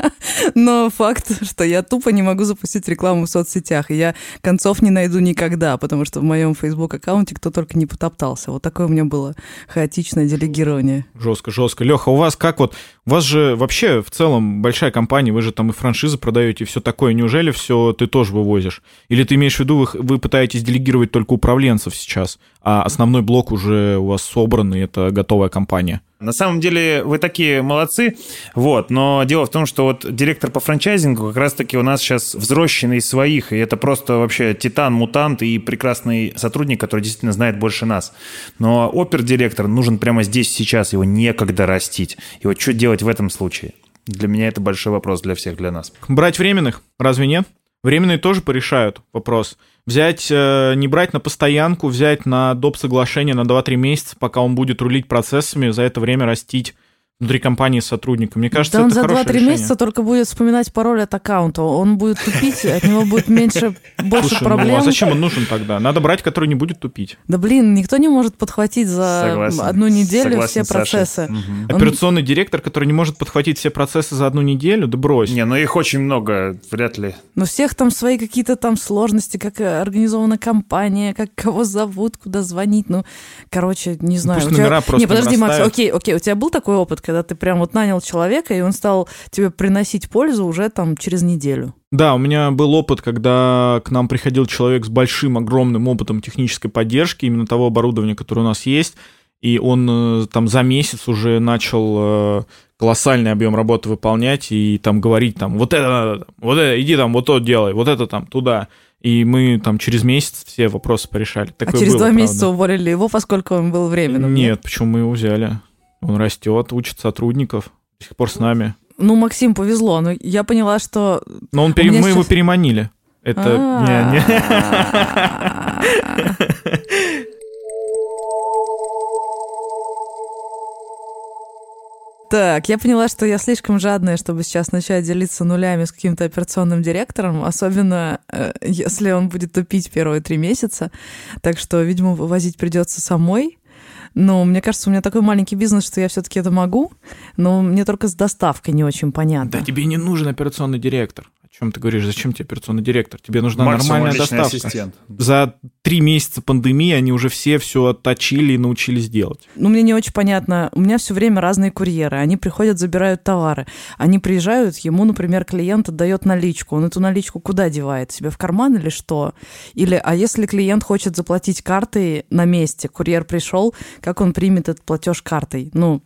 Но 0.54 0.88
факт, 0.88 1.44
что 1.46 1.62
я 1.62 1.82
тупо 1.82 2.08
не 2.08 2.22
могу 2.22 2.44
запустить 2.44 2.88
рекламу 2.88 3.26
в 3.26 3.28
соцсетях. 3.28 3.90
И 3.90 3.96
я 3.96 4.14
концов 4.40 4.80
не 4.80 4.90
найду 4.90 5.18
никогда, 5.18 5.73
потому 5.78 6.04
что 6.04 6.20
в 6.20 6.22
моем 6.22 6.54
Facebook-аккаунте 6.54 7.34
кто 7.34 7.50
только 7.50 7.78
не 7.78 7.86
потоптался. 7.86 8.50
Вот 8.50 8.62
такое 8.62 8.86
у 8.86 8.90
меня 8.90 9.04
было 9.04 9.34
хаотичное 9.68 10.26
делегирование. 10.26 11.06
Жестко, 11.18 11.50
жестко. 11.50 11.84
Леха, 11.84 12.08
у 12.08 12.16
вас 12.16 12.36
как 12.36 12.60
вот, 12.60 12.74
у 13.06 13.10
вас 13.10 13.24
же 13.24 13.56
вообще 13.56 14.02
в 14.02 14.10
целом 14.10 14.62
большая 14.62 14.90
компания, 14.90 15.32
вы 15.32 15.42
же 15.42 15.52
там 15.52 15.70
и 15.70 15.72
франшизы 15.72 16.18
продаете, 16.18 16.64
и 16.64 16.66
все 16.66 16.80
такое. 16.80 17.12
Неужели 17.12 17.50
все 17.50 17.92
ты 17.92 18.06
тоже 18.06 18.32
вывозишь? 18.32 18.82
Или 19.08 19.24
ты 19.24 19.34
имеешь 19.34 19.56
в 19.56 19.60
виду, 19.60 19.78
вы, 19.78 19.88
вы 19.94 20.18
пытаетесь 20.18 20.62
делегировать 20.62 21.10
только 21.10 21.32
управленцев 21.32 21.94
сейчас, 21.94 22.38
а 22.62 22.82
основной 22.82 23.22
блок 23.22 23.52
уже 23.52 23.98
у 23.98 24.06
вас 24.06 24.22
собран, 24.22 24.74
и 24.74 24.78
это 24.78 25.10
готовая 25.10 25.48
компания? 25.48 26.00
На 26.20 26.32
самом 26.32 26.60
деле 26.60 27.02
вы 27.04 27.18
такие 27.18 27.60
молодцы, 27.60 28.16
вот, 28.54 28.88
но 28.88 29.24
дело 29.24 29.46
в 29.46 29.50
том, 29.50 29.66
что 29.66 29.84
вот 29.84 30.06
директор 30.14 30.50
по 30.50 30.60
франчайзингу 30.60 31.28
как 31.28 31.36
раз-таки 31.36 31.76
у 31.76 31.82
нас 31.82 32.00
сейчас 32.00 32.34
взросшенный 32.34 32.98
из 32.98 33.08
своих, 33.08 33.52
и 33.52 33.56
это 33.56 33.76
просто 33.76 34.14
вообще 34.14 34.54
титан, 34.54 34.92
мутант 34.92 35.42
и 35.42 35.58
прекрасный 35.58 36.32
сотрудник, 36.36 36.80
который 36.80 37.00
действительно 37.00 37.32
знает 37.32 37.58
больше 37.58 37.84
нас. 37.84 38.12
Но 38.58 38.88
опер-директор 38.88 39.66
нужен 39.66 39.98
прямо 39.98 40.22
здесь, 40.22 40.52
сейчас, 40.52 40.92
его 40.92 41.04
некогда 41.04 41.66
растить. 41.66 42.16
И 42.40 42.46
вот 42.46 42.60
что 42.60 42.72
делать 42.72 43.02
в 43.02 43.08
этом 43.08 43.28
случае? 43.28 43.72
Для 44.06 44.28
меня 44.28 44.48
это 44.48 44.60
большой 44.60 44.92
вопрос 44.92 45.22
для 45.22 45.34
всех, 45.34 45.56
для 45.56 45.72
нас. 45.72 45.92
Брать 46.08 46.38
временных? 46.38 46.82
Разве 46.98 47.26
нет? 47.26 47.46
Временные 47.84 48.16
тоже 48.16 48.40
порешают 48.40 49.02
вопрос. 49.12 49.58
Взять, 49.84 50.28
э, 50.30 50.72
не 50.74 50.88
брать 50.88 51.12
на 51.12 51.20
постоянку, 51.20 51.88
взять 51.88 52.24
на 52.24 52.54
доп. 52.54 52.78
соглашение 52.78 53.34
на 53.34 53.44
2-3 53.44 53.76
месяца, 53.76 54.16
пока 54.18 54.40
он 54.40 54.54
будет 54.54 54.80
рулить 54.80 55.06
процессами, 55.06 55.68
за 55.68 55.82
это 55.82 56.00
время 56.00 56.24
растить 56.24 56.74
внутри 57.20 57.38
компании 57.38 57.78
с 57.80 57.86
сотрудником. 57.86 58.40
Мне 58.40 58.50
кажется, 58.50 58.78
да 58.78 58.84
он 58.84 58.90
это 58.90 58.96
за 58.96 59.00
хорошее 59.02 59.24
2-3 59.24 59.28
решение. 59.32 59.50
месяца 59.52 59.76
только 59.76 60.02
будет 60.02 60.26
вспоминать 60.26 60.72
пароль 60.72 61.00
от 61.02 61.14
аккаунта. 61.14 61.62
Он 61.62 61.96
будет 61.96 62.18
тупить, 62.18 62.64
от 62.64 62.82
него 62.82 63.04
будет 63.04 63.28
меньше, 63.28 63.76
больше 63.98 64.30
Слушай, 64.30 64.44
проблем. 64.44 64.68
ну 64.68 64.76
а 64.78 64.80
зачем 64.80 65.10
он 65.10 65.20
нужен 65.20 65.46
тогда? 65.46 65.78
Надо 65.78 66.00
брать, 66.00 66.22
который 66.22 66.48
не 66.48 66.56
будет 66.56 66.80
тупить. 66.80 67.16
Да 67.28 67.38
блин, 67.38 67.72
никто 67.72 67.98
не 67.98 68.08
может 68.08 68.36
подхватить 68.36 68.88
за 68.88 69.26
Согласен. 69.28 69.60
одну 69.60 69.86
неделю 69.88 70.30
Согласен 70.32 70.64
все 70.64 70.74
процессы. 70.74 71.26
Мгм. 71.30 71.66
Он- 71.70 71.76
Операционный 71.76 72.22
директор, 72.22 72.60
который 72.60 72.86
не 72.86 72.92
может 72.92 73.16
подхватить 73.16 73.58
все 73.58 73.70
процессы 73.70 74.16
за 74.16 74.26
одну 74.26 74.42
неделю, 74.42 74.88
да 74.88 74.98
брось. 74.98 75.30
Не, 75.30 75.44
ну 75.44 75.54
их 75.54 75.76
очень 75.76 76.00
много, 76.00 76.58
вряд 76.72 76.98
ли. 76.98 77.14
Но 77.36 77.44
всех 77.44 77.76
там 77.76 77.92
свои 77.92 78.18
какие-то 78.18 78.56
там 78.56 78.76
сложности, 78.76 79.36
как 79.36 79.60
э, 79.60 79.80
организована 79.80 80.36
компания, 80.36 81.14
как 81.14 81.30
кого 81.36 81.62
зовут, 81.62 82.16
куда 82.16 82.42
звонить. 82.42 82.90
Ну, 82.90 83.04
короче, 83.50 83.96
не 84.00 84.18
знаю. 84.18 84.40
пусть 84.40 84.50
У 84.50 84.54
тебя- 84.54 84.64
номера 84.64 84.80
просто 84.80 84.98
Не, 84.98 85.06
подожди, 85.06 85.36
Макс, 85.36 85.60
окей, 85.60 85.90
окей, 85.92 86.14
у 86.14 86.18
тебя 86.18 86.34
был 86.34 86.50
такой 86.50 86.74
опыт, 86.74 87.00
когда 87.04 87.22
ты 87.22 87.34
прям 87.34 87.58
вот 87.58 87.74
нанял 87.74 88.00
человека, 88.00 88.54
и 88.54 88.60
он 88.60 88.72
стал 88.72 89.08
тебе 89.30 89.50
приносить 89.50 90.08
пользу 90.08 90.44
уже 90.46 90.68
там 90.70 90.96
через 90.96 91.22
неделю? 91.22 91.74
Да, 91.92 92.14
у 92.14 92.18
меня 92.18 92.50
был 92.50 92.74
опыт, 92.74 93.02
когда 93.02 93.80
к 93.84 93.90
нам 93.90 94.08
приходил 94.08 94.46
человек 94.46 94.84
с 94.84 94.88
большим, 94.88 95.38
огромным 95.38 95.86
опытом 95.86 96.20
технической 96.20 96.70
поддержки, 96.70 97.26
именно 97.26 97.46
того 97.46 97.66
оборудования, 97.66 98.16
которое 98.16 98.40
у 98.40 98.44
нас 98.44 98.66
есть, 98.66 98.94
и 99.40 99.58
он 99.58 99.86
э, 99.90 100.26
там 100.32 100.48
за 100.48 100.62
месяц 100.62 101.06
уже 101.06 101.38
начал 101.38 101.96
э, 101.98 102.42
колоссальный 102.78 103.30
объем 103.30 103.54
работы 103.54 103.90
выполнять 103.90 104.50
и 104.50 104.80
там 104.82 105.00
говорить 105.00 105.36
там, 105.36 105.58
вот 105.58 105.74
это 105.74 105.88
надо, 105.88 106.26
вот 106.38 106.56
это, 106.56 106.80
иди 106.80 106.96
там, 106.96 107.12
вот 107.12 107.26
то 107.26 107.38
делай, 107.38 107.74
вот 107.74 107.88
это 107.88 108.06
там, 108.06 108.26
туда. 108.26 108.68
И 109.02 109.22
мы 109.24 109.60
там 109.62 109.76
через 109.76 110.02
месяц 110.02 110.44
все 110.46 110.68
вопросы 110.68 111.10
порешали. 111.10 111.50
Такое 111.50 111.74
а 111.74 111.78
через 111.78 111.92
было, 111.92 111.98
два 111.98 112.06
правда. 112.06 112.22
месяца 112.22 112.48
уволили 112.48 112.88
его, 112.88 113.08
поскольку 113.10 113.54
он 113.54 113.70
был 113.70 113.88
временным? 113.88 114.32
Нет, 114.32 114.62
почему 114.62 114.88
мы 114.88 115.00
его 115.00 115.10
взяли? 115.10 115.60
Он 116.08 116.16
растет, 116.16 116.72
учит 116.72 117.00
сотрудников, 117.00 117.70
до 117.98 118.06
сих 118.06 118.16
пор 118.16 118.30
с 118.30 118.38
нами. 118.38 118.74
Ну, 118.98 119.16
Максим, 119.16 119.54
повезло. 119.54 120.00
Но 120.00 120.12
я 120.20 120.44
поняла, 120.44 120.78
что... 120.78 121.22
Но 121.52 121.64
он 121.64 121.72
пере- 121.72 121.90
мы 121.90 122.10
его 122.10 122.20
сейчас- 122.20 122.26
переманили. 122.28 122.90
Это... 123.22 123.56
А. 123.58 123.84
Не, 123.86 124.02
не. 124.12 124.20
Так, 132.30 132.68
я 132.68 132.78
поняла, 132.78 133.06
что 133.08 133.26
я 133.26 133.38
слишком 133.38 133.78
жадная, 133.78 134.16
чтобы 134.16 134.42
сейчас 134.42 134.72
начать 134.72 135.04
делиться 135.04 135.44
нулями 135.44 135.84
с 135.84 135.92
каким-то 135.92 136.24
операционным 136.24 136.82
директором, 136.82 137.44
особенно 137.44 138.20
э, 138.32 138.52
если 138.62 139.12
он 139.12 139.28
будет 139.28 139.52
тупить 139.52 139.90
первые 139.90 140.20
три 140.20 140.36
месяца. 140.36 140.90
Так 141.42 141.58
что, 141.58 141.80
видимо, 141.82 142.14
вывозить 142.14 142.56
придется 142.56 143.00
самой. 143.00 143.58
Но 144.14 144.44
мне 144.44 144.62
кажется, 144.62 144.88
у 144.88 144.92
меня 144.92 145.02
такой 145.02 145.20
маленький 145.20 145.56
бизнес, 145.56 145.84
что 145.84 146.00
я 146.00 146.08
все-таки 146.08 146.38
это 146.38 146.50
могу, 146.50 146.92
но 147.36 147.62
мне 147.62 147.84
только 147.84 148.08
с 148.08 148.14
доставкой 148.14 148.74
не 148.74 148.84
очень 148.84 149.12
понятно. 149.12 149.50
Да 149.50 149.60
тебе 149.60 149.84
не 149.84 149.96
нужен 149.96 150.28
операционный 150.28 150.78
директор. 150.78 151.30
О 151.54 151.56
чем 151.56 151.70
ты 151.70 151.78
говоришь? 151.78 152.04
Зачем 152.04 152.32
тебе 152.32 152.46
операционный 152.46 152.82
директор? 152.82 153.20
Тебе 153.20 153.40
нужна 153.40 153.64
Максимум 153.64 153.98
нормальная 153.98 154.18
доставка. 154.18 154.46
ассистент. 154.46 154.94
За 155.08 155.54
три 155.82 156.00
месяца 156.00 156.42
пандемии 156.42 156.92
они 156.92 157.12
уже 157.12 157.28
все 157.28 157.58
все 157.58 157.86
отточили 157.86 158.54
и 158.54 158.58
научились 158.58 159.08
делать. 159.08 159.48
Ну, 159.54 159.68
мне 159.68 159.82
не 159.82 159.94
очень 159.94 160.12
понятно. 160.12 160.70
У 160.72 160.80
меня 160.80 160.98
все 160.98 161.14
время 161.14 161.40
разные 161.40 161.70
курьеры. 161.70 162.16
Они 162.16 162.36
приходят, 162.36 162.80
забирают 162.80 163.22
товары. 163.22 163.66
Они 163.98 164.18
приезжают, 164.18 164.78
ему, 164.78 165.04
например, 165.04 165.44
клиент 165.44 165.88
отдает 165.88 166.24
наличку. 166.24 166.74
Он 166.74 166.86
эту 166.86 166.98
наличку 166.98 167.38
куда 167.38 167.70
девает? 167.70 168.10
Себе 168.10 168.30
в 168.30 168.38
карман 168.38 168.74
или 168.74 168.88
что? 168.88 169.34
Или, 169.74 170.00
а 170.02 170.12
если 170.16 170.46
клиент 170.46 170.82
хочет 170.82 171.14
заплатить 171.14 171.62
картой 171.62 172.26
на 172.30 172.46
месте, 172.46 172.88
курьер 172.88 173.24
пришел, 173.24 173.76
как 174.00 174.20
он 174.20 174.32
примет 174.32 174.68
этот 174.68 174.84
платеж 174.84 175.22
картой? 175.22 175.70
Ну, 175.72 176.02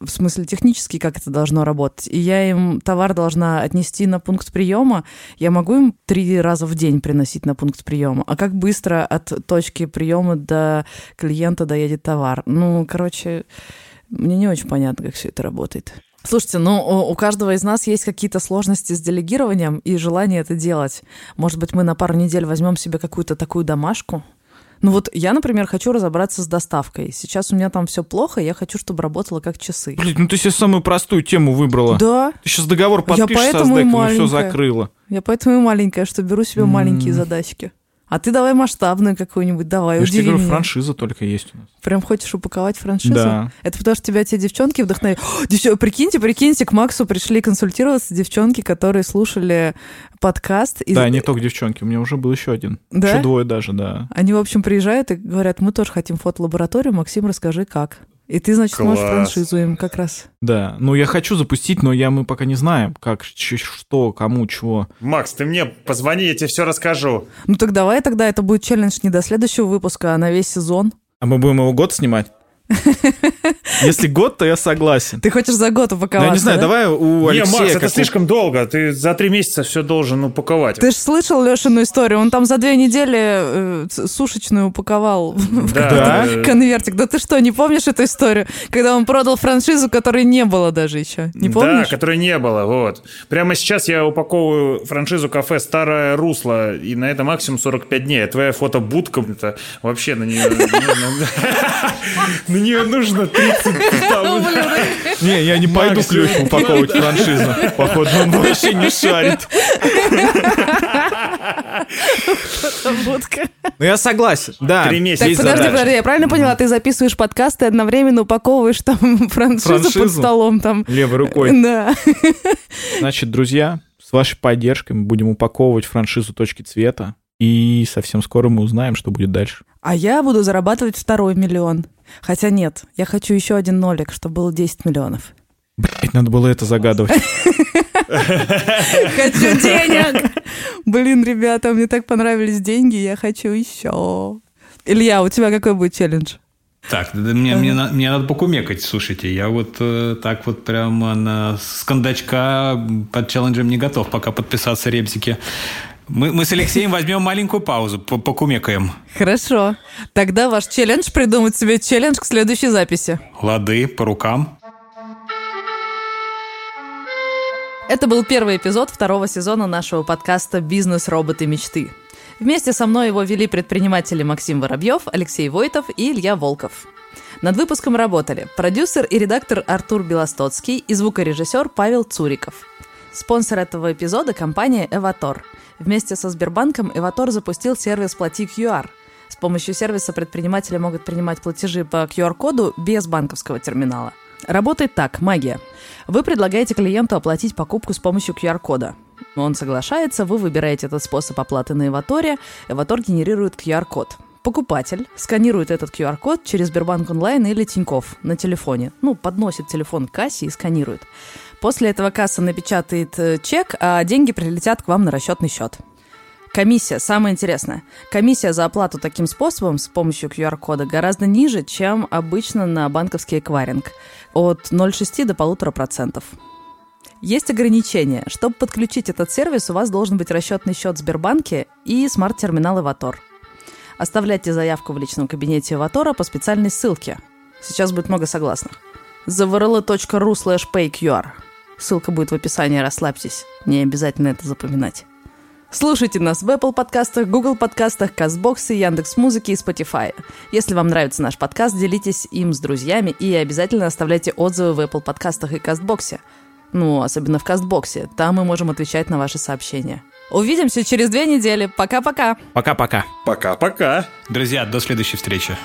в 0.00 0.08
смысле 0.08 0.44
технически, 0.44 0.98
как 0.98 1.18
это 1.18 1.30
должно 1.30 1.64
работать. 1.64 2.08
И 2.08 2.18
я 2.18 2.48
им 2.48 2.80
товар 2.80 3.14
должна 3.14 3.62
отнести 3.62 4.06
на 4.06 4.20
пункт 4.20 4.52
приема. 4.52 5.04
Я 5.38 5.50
могу 5.50 5.74
им 5.74 5.94
три 6.06 6.40
раза 6.40 6.66
в 6.66 6.74
день 6.74 7.00
приносить 7.00 7.46
на 7.46 7.54
пункт 7.54 7.84
приема. 7.84 8.24
А 8.26 8.36
как 8.36 8.54
быстро 8.54 9.04
от 9.04 9.32
точки 9.46 9.86
приема 9.86 10.36
до 10.36 10.86
клиента 11.16 11.66
доедет 11.66 12.02
товар? 12.02 12.42
Ну, 12.46 12.86
короче, 12.86 13.44
мне 14.08 14.36
не 14.36 14.48
очень 14.48 14.68
понятно, 14.68 15.06
как 15.06 15.14
все 15.14 15.28
это 15.28 15.42
работает. 15.42 15.92
Слушайте, 16.22 16.58
ну 16.58 16.80
у 17.08 17.14
каждого 17.14 17.54
из 17.54 17.62
нас 17.62 17.86
есть 17.86 18.04
какие-то 18.04 18.40
сложности 18.40 18.94
с 18.94 19.00
делегированием 19.00 19.78
и 19.78 19.96
желание 19.96 20.40
это 20.40 20.56
делать. 20.56 21.02
Может 21.36 21.60
быть, 21.60 21.72
мы 21.72 21.84
на 21.84 21.94
пару 21.94 22.14
недель 22.14 22.44
возьмем 22.44 22.76
себе 22.76 22.98
какую-то 22.98 23.36
такую 23.36 23.64
домашку? 23.64 24.24
Ну 24.82 24.90
вот 24.90 25.08
я, 25.12 25.32
например, 25.32 25.66
хочу 25.66 25.92
разобраться 25.92 26.42
с 26.42 26.46
доставкой. 26.46 27.12
Сейчас 27.12 27.52
у 27.52 27.56
меня 27.56 27.70
там 27.70 27.86
все 27.86 28.04
плохо, 28.04 28.40
я 28.40 28.54
хочу, 28.54 28.78
чтобы 28.78 29.02
работало 29.02 29.40
как 29.40 29.58
часы. 29.58 29.94
Блин, 29.96 30.14
ну 30.18 30.28
ты 30.28 30.36
себе 30.36 30.50
самую 30.50 30.82
простую 30.82 31.22
тему 31.22 31.52
выбрала. 31.52 31.96
Да, 31.98 32.32
Ты 32.42 32.48
сейчас 32.48 32.66
договор 32.66 33.00
Я 33.00 33.16
подпишешь 33.16 33.44
со 33.46 33.52
поэтому 33.52 33.78
и 33.78 33.82
СДЭКом, 33.82 33.88
и 33.88 33.90
все 33.90 33.98
маленькая. 34.18 34.28
закрыла. 34.28 34.90
я 35.08 35.22
поэтому 35.22 35.56
и 35.56 35.60
маленькая, 35.60 36.04
что 36.04 36.22
беру 36.22 36.44
себе 36.44 36.64
маленькие 36.64 37.12
задачки. 37.14 37.72
А 38.08 38.20
ты 38.20 38.30
давай 38.30 38.54
масштабную 38.54 39.16
какую-нибудь, 39.16 39.66
давай, 39.66 39.98
Я 39.98 40.06
же 40.06 40.12
тебе 40.12 40.22
говорю, 40.22 40.38
меня. 40.38 40.48
франшиза 40.48 40.94
только 40.94 41.24
есть 41.24 41.48
у 41.54 41.58
нас. 41.58 41.66
Прям 41.82 42.00
хочешь 42.00 42.32
упаковать 42.34 42.76
франшизу? 42.78 43.14
Да. 43.14 43.52
Это 43.64 43.78
потому, 43.78 43.96
что 43.96 44.04
тебя 44.04 44.22
те 44.24 44.38
девчонки 44.38 44.80
вдохновляют. 44.82 45.18
О, 45.20 45.44
девчо- 45.48 45.76
Прикиньте, 45.76 46.20
прикиньте, 46.20 46.64
к 46.64 46.70
Максу 46.72 47.04
пришли 47.04 47.40
консультироваться 47.40 48.14
девчонки, 48.14 48.60
которые 48.60 49.02
слушали 49.02 49.74
подкаст. 50.20 50.82
и- 50.82 50.94
Да, 50.94 51.08
не 51.08 51.20
только 51.20 51.40
девчонки, 51.40 51.82
у 51.82 51.86
меня 51.86 52.00
уже 52.00 52.16
был 52.16 52.30
еще 52.30 52.52
один. 52.52 52.78
Да? 52.92 53.08
Еще 53.10 53.22
двое 53.22 53.44
даже, 53.44 53.72
да. 53.72 54.08
Они, 54.14 54.32
в 54.32 54.36
общем, 54.38 54.62
приезжают 54.62 55.10
и 55.10 55.16
говорят, 55.16 55.60
мы 55.60 55.72
тоже 55.72 55.90
хотим 55.90 56.16
фотолабораторию, 56.16 56.92
Максим, 56.94 57.26
расскажи, 57.26 57.64
как. 57.64 57.98
И 58.28 58.40
ты, 58.40 58.54
значит, 58.56 58.78
можешь 58.80 58.98
Класс. 59.04 59.10
франшизу 59.32 59.56
им 59.56 59.76
как 59.76 59.94
раз. 59.94 60.26
Да, 60.40 60.76
ну 60.80 60.94
я 60.94 61.06
хочу 61.06 61.36
запустить, 61.36 61.82
но 61.82 61.92
я 61.92 62.10
мы 62.10 62.24
пока 62.24 62.44
не 62.44 62.56
знаем, 62.56 62.94
как, 63.00 63.24
ч- 63.24 63.56
что, 63.56 64.12
кому, 64.12 64.46
чего. 64.46 64.88
Макс, 65.00 65.32
ты 65.32 65.44
мне 65.44 65.64
позвони, 65.64 66.24
я 66.24 66.34
тебе 66.34 66.48
все 66.48 66.64
расскажу. 66.64 67.28
Ну 67.46 67.54
так 67.54 67.72
давай 67.72 68.00
тогда, 68.02 68.28
это 68.28 68.42
будет 68.42 68.62
челлендж 68.62 68.98
не 69.02 69.10
до 69.10 69.22
следующего 69.22 69.66
выпуска, 69.66 70.14
а 70.14 70.18
на 70.18 70.30
весь 70.32 70.48
сезон. 70.48 70.92
А 71.20 71.26
мы 71.26 71.38
будем 71.38 71.58
его 71.58 71.72
год 71.72 71.92
снимать? 71.92 72.32
Если 73.82 74.08
год, 74.08 74.38
то 74.38 74.44
я 74.44 74.56
согласен. 74.56 75.20
Ты 75.20 75.30
хочешь 75.30 75.54
за 75.54 75.70
год 75.70 75.92
Ну, 75.92 75.96
упаковаться, 75.98 76.26
я 76.28 76.32
не 76.32 76.38
знаю, 76.38 76.58
да? 76.58 76.62
давай 76.62 76.86
у 76.86 77.30
не, 77.30 77.40
Алексея... 77.40 77.60
Макс, 77.60 77.74
это 77.76 77.88
слишком 77.88 78.26
долго. 78.26 78.66
Ты 78.66 78.92
за 78.92 79.14
три 79.14 79.28
месяца 79.28 79.62
все 79.62 79.82
должен 79.82 80.24
упаковать. 80.24 80.76
Ты 80.76 80.90
же 80.90 80.96
слышал 80.96 81.42
Лешину 81.44 81.82
историю? 81.82 82.18
Он 82.18 82.30
там 82.30 82.44
за 82.44 82.58
две 82.58 82.76
недели 82.76 83.18
э, 83.20 83.86
сушечную 84.06 84.68
упаковал 84.68 85.32
в 85.32 85.72
Да? 85.72 86.26
конвертик. 86.44 86.96
Да 86.96 87.06
ты 87.06 87.18
что, 87.18 87.38
не 87.40 87.52
помнишь 87.52 87.86
эту 87.86 88.04
историю? 88.04 88.46
Когда 88.70 88.96
он 88.96 89.04
продал 89.04 89.36
франшизу, 89.36 89.88
которой 89.88 90.24
не 90.24 90.44
было 90.44 90.72
даже 90.72 90.98
еще. 90.98 91.30
Не 91.34 91.48
помнишь? 91.48 91.88
Да, 91.88 91.96
которой 91.96 92.16
не 92.16 92.38
было, 92.38 92.64
вот. 92.64 93.02
Прямо 93.28 93.54
сейчас 93.54 93.88
я 93.88 94.04
упаковываю 94.04 94.84
франшизу 94.86 95.28
кафе 95.28 95.60
«Старое 95.60 96.16
русло», 96.16 96.74
и 96.74 96.94
на 96.96 97.10
это 97.10 97.24
максимум 97.24 97.58
45 97.58 98.04
дней. 98.04 98.24
А 98.24 98.26
твоя 98.26 98.52
фотобудка, 98.52 99.20
это 99.20 99.56
вообще 99.82 100.14
на 100.14 100.24
нее 100.24 100.44
нужно... 102.56 102.56
На 102.56 102.64
нее 102.64 102.82
нужно 102.82 103.26
3 103.26 103.52
Не, 105.22 105.42
я 105.44 105.58
не 105.58 105.66
пойду 105.66 106.02
ключ 106.02 106.30
упаковывать 106.40 106.92
франшизу. 106.92 107.54
Походу, 107.76 108.10
он 108.22 108.30
вообще 108.30 108.74
не 108.74 108.90
шарит. 108.90 109.48
Ну, 113.78 113.84
я 113.84 113.96
согласен, 113.96 114.54
да. 114.60 114.88
Три 114.88 115.00
месяца. 115.00 115.26
Так, 115.26 115.36
подожди, 115.36 115.70
подожди, 115.70 115.94
я 115.94 116.02
правильно 116.02 116.28
поняла, 116.28 116.54
ты 116.56 116.68
записываешь 116.68 117.16
подкасты 117.16 117.64
и 117.64 117.68
одновременно 117.68 118.22
упаковываешь 118.22 118.80
там 118.82 119.28
франшизу, 119.28 119.98
под 119.98 120.10
столом 120.10 120.60
там. 120.60 120.84
Левой 120.88 121.18
рукой. 121.18 121.62
Да. 121.62 121.94
Значит, 122.98 123.30
друзья, 123.30 123.80
с 124.02 124.12
вашей 124.12 124.36
поддержкой 124.36 124.92
мы 124.92 125.04
будем 125.04 125.28
упаковывать 125.28 125.84
франшизу 125.84 126.32
«Точки 126.32 126.62
цвета». 126.62 127.14
И 127.38 127.86
совсем 127.90 128.22
скоро 128.22 128.48
мы 128.48 128.62
узнаем, 128.62 128.96
что 128.96 129.10
будет 129.10 129.30
дальше. 129.30 129.64
А 129.86 129.94
я 129.94 130.20
буду 130.24 130.42
зарабатывать 130.42 130.96
второй 130.96 131.36
миллион. 131.36 131.86
Хотя 132.20 132.50
нет, 132.50 132.82
я 132.96 133.04
хочу 133.04 133.34
еще 133.34 133.54
один 133.54 133.78
нолик, 133.78 134.10
чтобы 134.10 134.34
было 134.34 134.52
10 134.52 134.84
миллионов. 134.84 135.32
Блять, 135.76 136.12
надо 136.12 136.28
было 136.28 136.48
это 136.48 136.64
загадывать. 136.64 137.12
Хочу 138.08 139.60
денег! 139.60 140.32
Блин, 140.86 141.22
ребята, 141.22 141.72
мне 141.72 141.86
так 141.86 142.04
понравились 142.04 142.60
деньги, 142.60 142.96
я 142.96 143.14
хочу 143.14 143.50
еще. 143.50 144.40
Илья, 144.84 145.22
у 145.22 145.28
тебя 145.28 145.52
какой 145.52 145.74
будет 145.74 145.94
челлендж? 145.94 146.34
Так, 146.90 147.14
мне, 147.14 147.54
мне, 147.54 147.72
мне 147.72 148.10
надо 148.10 148.26
покумекать, 148.26 148.82
слушайте. 148.82 149.32
Я 149.32 149.48
вот 149.48 149.76
э, 149.78 150.16
так 150.20 150.46
вот 150.46 150.64
прямо 150.64 151.14
на, 151.14 151.58
с 151.58 151.84
кондачка 151.84 152.84
под 153.12 153.28
челленджем 153.28 153.68
не 153.68 153.76
готов 153.76 154.10
пока 154.10 154.32
подписаться, 154.32 154.90
ребзики. 154.90 155.38
Мы, 156.08 156.32
мы 156.32 156.44
с 156.44 156.52
Алексеем 156.52 156.92
возьмем 156.92 157.22
маленькую 157.22 157.60
паузу, 157.60 157.98
по- 157.98 158.18
покумекаем. 158.18 158.92
Хорошо. 159.18 159.76
Тогда 160.12 160.48
ваш 160.48 160.68
челлендж 160.68 161.10
придумать 161.12 161.56
себе 161.56 161.78
челлендж 161.80 162.16
к 162.18 162.24
следующей 162.24 162.68
записи. 162.68 163.18
Лады, 163.42 163.88
по 163.88 164.04
рукам. 164.04 164.56
Это 167.88 168.06
был 168.06 168.24
первый 168.24 168.56
эпизод 168.56 168.90
второго 168.90 169.28
сезона 169.28 169.66
нашего 169.66 170.02
подкаста 170.02 170.60
«Бизнес. 170.60 171.08
Роботы. 171.08 171.46
Мечты». 171.46 171.90
Вместе 172.38 172.72
со 172.72 172.86
мной 172.86 173.08
его 173.08 173.22
вели 173.22 173.46
предприниматели 173.46 174.22
Максим 174.22 174.60
Воробьев, 174.60 175.02
Алексей 175.06 175.48
Войтов 175.48 175.86
и 175.96 176.12
Илья 176.12 176.36
Волков. 176.36 176.86
Над 177.42 177.56
выпуском 177.56 177.96
работали 177.96 178.46
продюсер 178.56 179.04
и 179.04 179.18
редактор 179.18 179.64
Артур 179.66 180.02
Белостоцкий 180.02 180.78
и 180.86 180.94
звукорежиссер 180.94 181.68
Павел 181.70 182.02
Цуриков. 182.04 182.54
Спонсор 183.12 183.58
этого 183.60 183.92
эпизода– 183.92 184.32
компания 184.34 184.86
«Эватор». 184.90 185.44
Вместе 185.78 186.16
со 186.16 186.30
Сбербанком 186.30 186.90
«Эватор» 186.94 187.30
запустил 187.30 187.76
сервис 187.76 188.14
«Плати 188.14 188.44
QR». 188.46 188.88
С 189.28 189.36
помощью 189.36 189.74
сервиса 189.74 190.12
предприниматели 190.12 190.78
могут 190.78 191.04
принимать 191.04 191.40
платежи 191.40 191.84
по 191.84 192.04
QR-коду 192.04 192.72
без 192.78 193.06
банковского 193.06 193.60
терминала. 193.60 194.12
Работает 194.46 194.94
так, 194.94 195.20
магия. 195.20 195.60
Вы 196.06 196.22
предлагаете 196.22 196.74
клиенту 196.74 197.16
оплатить 197.16 197.54
покупку 197.54 197.92
с 197.92 197.98
помощью 197.98 198.34
QR-кода. 198.34 198.94
Он 199.34 199.54
соглашается, 199.54 200.24
вы 200.24 200.38
выбираете 200.38 200.86
этот 200.86 201.02
способ 201.02 201.38
оплаты 201.38 201.74
на 201.74 201.88
Эваторе, 201.88 202.36
Эватор 202.68 203.00
генерирует 203.02 203.54
QR-код. 203.54 204.16
Покупатель 204.42 205.08
сканирует 205.16 205.72
этот 205.72 205.90
QR-код 205.90 206.44
через 206.44 206.68
Сбербанк 206.68 207.10
онлайн 207.10 207.44
или 207.46 207.64
Тиньков 207.64 208.14
на 208.22 208.36
телефоне. 208.36 208.92
Ну, 209.02 209.16
подносит 209.16 209.66
телефон 209.66 210.06
к 210.06 210.12
кассе 210.12 210.46
и 210.46 210.50
сканирует. 210.50 211.02
После 211.60 211.90
этого 211.90 212.10
касса 212.10 212.42
напечатает 212.42 213.18
э, 213.18 213.38
чек, 213.42 213.74
а 213.80 214.02
деньги 214.04 214.32
прилетят 214.32 214.82
к 214.82 214.88
вам 214.88 215.04
на 215.04 215.10
расчетный 215.10 215.48
счет. 215.48 215.78
Комиссия, 216.52 216.98
самое 216.98 217.34
интересное. 217.34 217.82
Комиссия 218.10 218.52
за 218.52 218.64
оплату 218.64 218.98
таким 218.98 219.26
способом 219.26 219.78
с 219.78 219.88
помощью 219.88 220.30
QR-кода 220.30 220.86
гораздо 220.86 221.26
ниже, 221.26 221.62
чем 221.62 222.06
обычно 222.10 222.64
на 222.66 222.88
банковский 222.88 223.40
эквайринг. 223.40 223.92
От 224.32 224.70
0,6 224.70 225.24
до 225.24 225.34
1,5%. 225.34 226.22
Есть 227.20 227.50
ограничения. 227.50 228.24
Чтобы 228.26 228.54
подключить 228.54 229.08
этот 229.08 229.30
сервис, 229.30 229.68
у 229.70 229.74
вас 229.74 229.90
должен 229.90 230.16
быть 230.16 230.30
расчетный 230.30 230.74
счет 230.74 230.98
Сбербанке 230.98 231.66
и 231.84 232.08
смарт-терминал 232.08 232.80
Эватор. 232.80 233.20
Оставляйте 233.98 234.52
заявку 234.52 234.92
в 234.92 234.98
личном 234.98 235.26
кабинете 235.26 235.74
Эватора 235.74 236.12
по 236.12 236.24
специальной 236.24 236.70
ссылке. 236.70 237.18
Сейчас 237.62 237.92
будет 237.92 238.08
много 238.08 238.26
согласных. 238.26 238.78
zavrl.ru 239.26 240.32
slash 240.32 240.64
payqr. 240.72 241.45
Ссылка 241.78 242.10
будет 242.10 242.30
в 242.30 242.34
описании, 242.34 242.78
расслабьтесь. 242.78 243.44
Не 243.64 243.82
обязательно 243.82 244.28
это 244.28 244.46
запоминать. 244.46 245.06
Слушайте 245.70 246.20
нас 246.20 246.42
в 246.42 246.48
Apple 246.48 246.72
подкастах, 246.72 247.26
Google 247.26 247.56
подкастах, 247.56 248.14
Казбоксе, 248.14 248.78
Яндекс 248.78 249.16
Музыки 249.16 249.50
и 249.50 249.54
Spotify. 249.54 250.14
Если 250.52 250.74
вам 250.74 250.88
нравится 250.88 251.22
наш 251.22 251.36
подкаст, 251.36 251.76
делитесь 251.76 252.26
им 252.30 252.52
с 252.52 252.60
друзьями 252.60 253.14
и 253.18 253.34
обязательно 253.34 253.86
оставляйте 253.86 254.32
отзывы 254.32 254.72
в 254.72 254.80
Apple 254.80 255.02
подкастах 255.02 255.52
и 255.52 255.58
Кастбоксе. 255.58 256.20
Ну, 256.72 257.02
особенно 257.02 257.38
в 257.38 257.44
Кастбоксе. 257.44 258.08
Там 258.16 258.36
мы 258.36 258.44
можем 258.44 258.70
отвечать 258.70 259.10
на 259.10 259.18
ваши 259.18 259.38
сообщения. 259.38 260.02
Увидимся 260.30 260.84
через 260.84 261.10
две 261.10 261.26
недели. 261.26 261.66
Пока-пока. 261.66 262.36
Пока-пока. 262.52 263.04
Пока-пока. 263.24 264.06
Друзья, 264.28 264.64
до 264.64 264.80
следующей 264.80 265.16
встречи. 265.16 265.56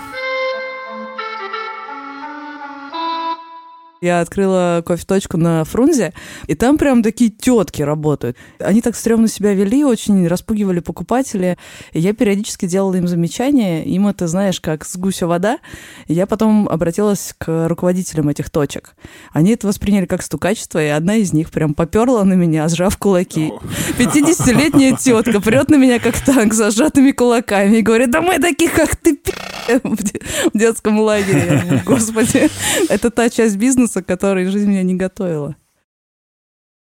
Я 4.03 4.21
открыла 4.21 4.81
кофе-точку 4.83 5.37
на 5.37 5.63
Фрунзе, 5.63 6.11
и 6.47 6.55
там 6.55 6.79
прям 6.79 7.03
такие 7.03 7.29
тетки 7.29 7.83
работают. 7.83 8.35
Они 8.57 8.81
так 8.81 8.95
стрёмно 8.95 9.27
себя 9.27 9.53
вели, 9.53 9.85
очень 9.85 10.27
распугивали 10.27 10.79
покупателей. 10.79 11.57
И 11.93 11.99
я 11.99 12.13
периодически 12.15 12.65
делала 12.65 12.95
им 12.95 13.07
замечания. 13.07 13.83
Им 13.85 14.07
это, 14.07 14.27
знаешь, 14.27 14.59
как 14.59 14.85
с 14.85 14.97
гуся 14.97 15.27
вода. 15.27 15.59
И 16.07 16.15
я 16.15 16.25
потом 16.25 16.67
обратилась 16.67 17.35
к 17.37 17.67
руководителям 17.67 18.27
этих 18.29 18.49
точек. 18.49 18.95
Они 19.33 19.51
это 19.51 19.67
восприняли 19.67 20.07
как 20.07 20.23
стукачество, 20.23 20.83
и 20.83 20.87
одна 20.87 21.17
из 21.17 21.31
них 21.31 21.51
прям 21.51 21.75
поперла 21.75 22.23
на 22.23 22.33
меня, 22.33 22.67
сжав 22.69 22.97
кулаки. 22.97 23.53
50-летняя 23.99 24.97
тетка 24.97 25.39
прет 25.39 25.69
на 25.69 25.75
меня 25.75 25.99
как 25.99 26.19
танк 26.19 26.55
с 26.55 26.71
сжатыми 26.71 27.11
кулаками 27.11 27.77
и 27.77 27.81
говорит, 27.83 28.09
да 28.09 28.21
мы 28.21 28.39
таких, 28.39 28.73
как 28.73 28.95
ты, 28.95 29.19
в 29.83 30.03
де- 30.03 30.21
в 30.51 30.57
детском 30.57 30.99
лагере. 30.99 31.83
Господи, 31.85 32.49
это 32.89 33.11
та 33.11 33.29
часть 33.29 33.57
бизнеса, 33.57 33.90
к 33.99 34.05
которой 34.05 34.45
жизнь 34.45 34.69
меня 34.69 34.83
не 34.83 34.95
готовила. 34.95 35.57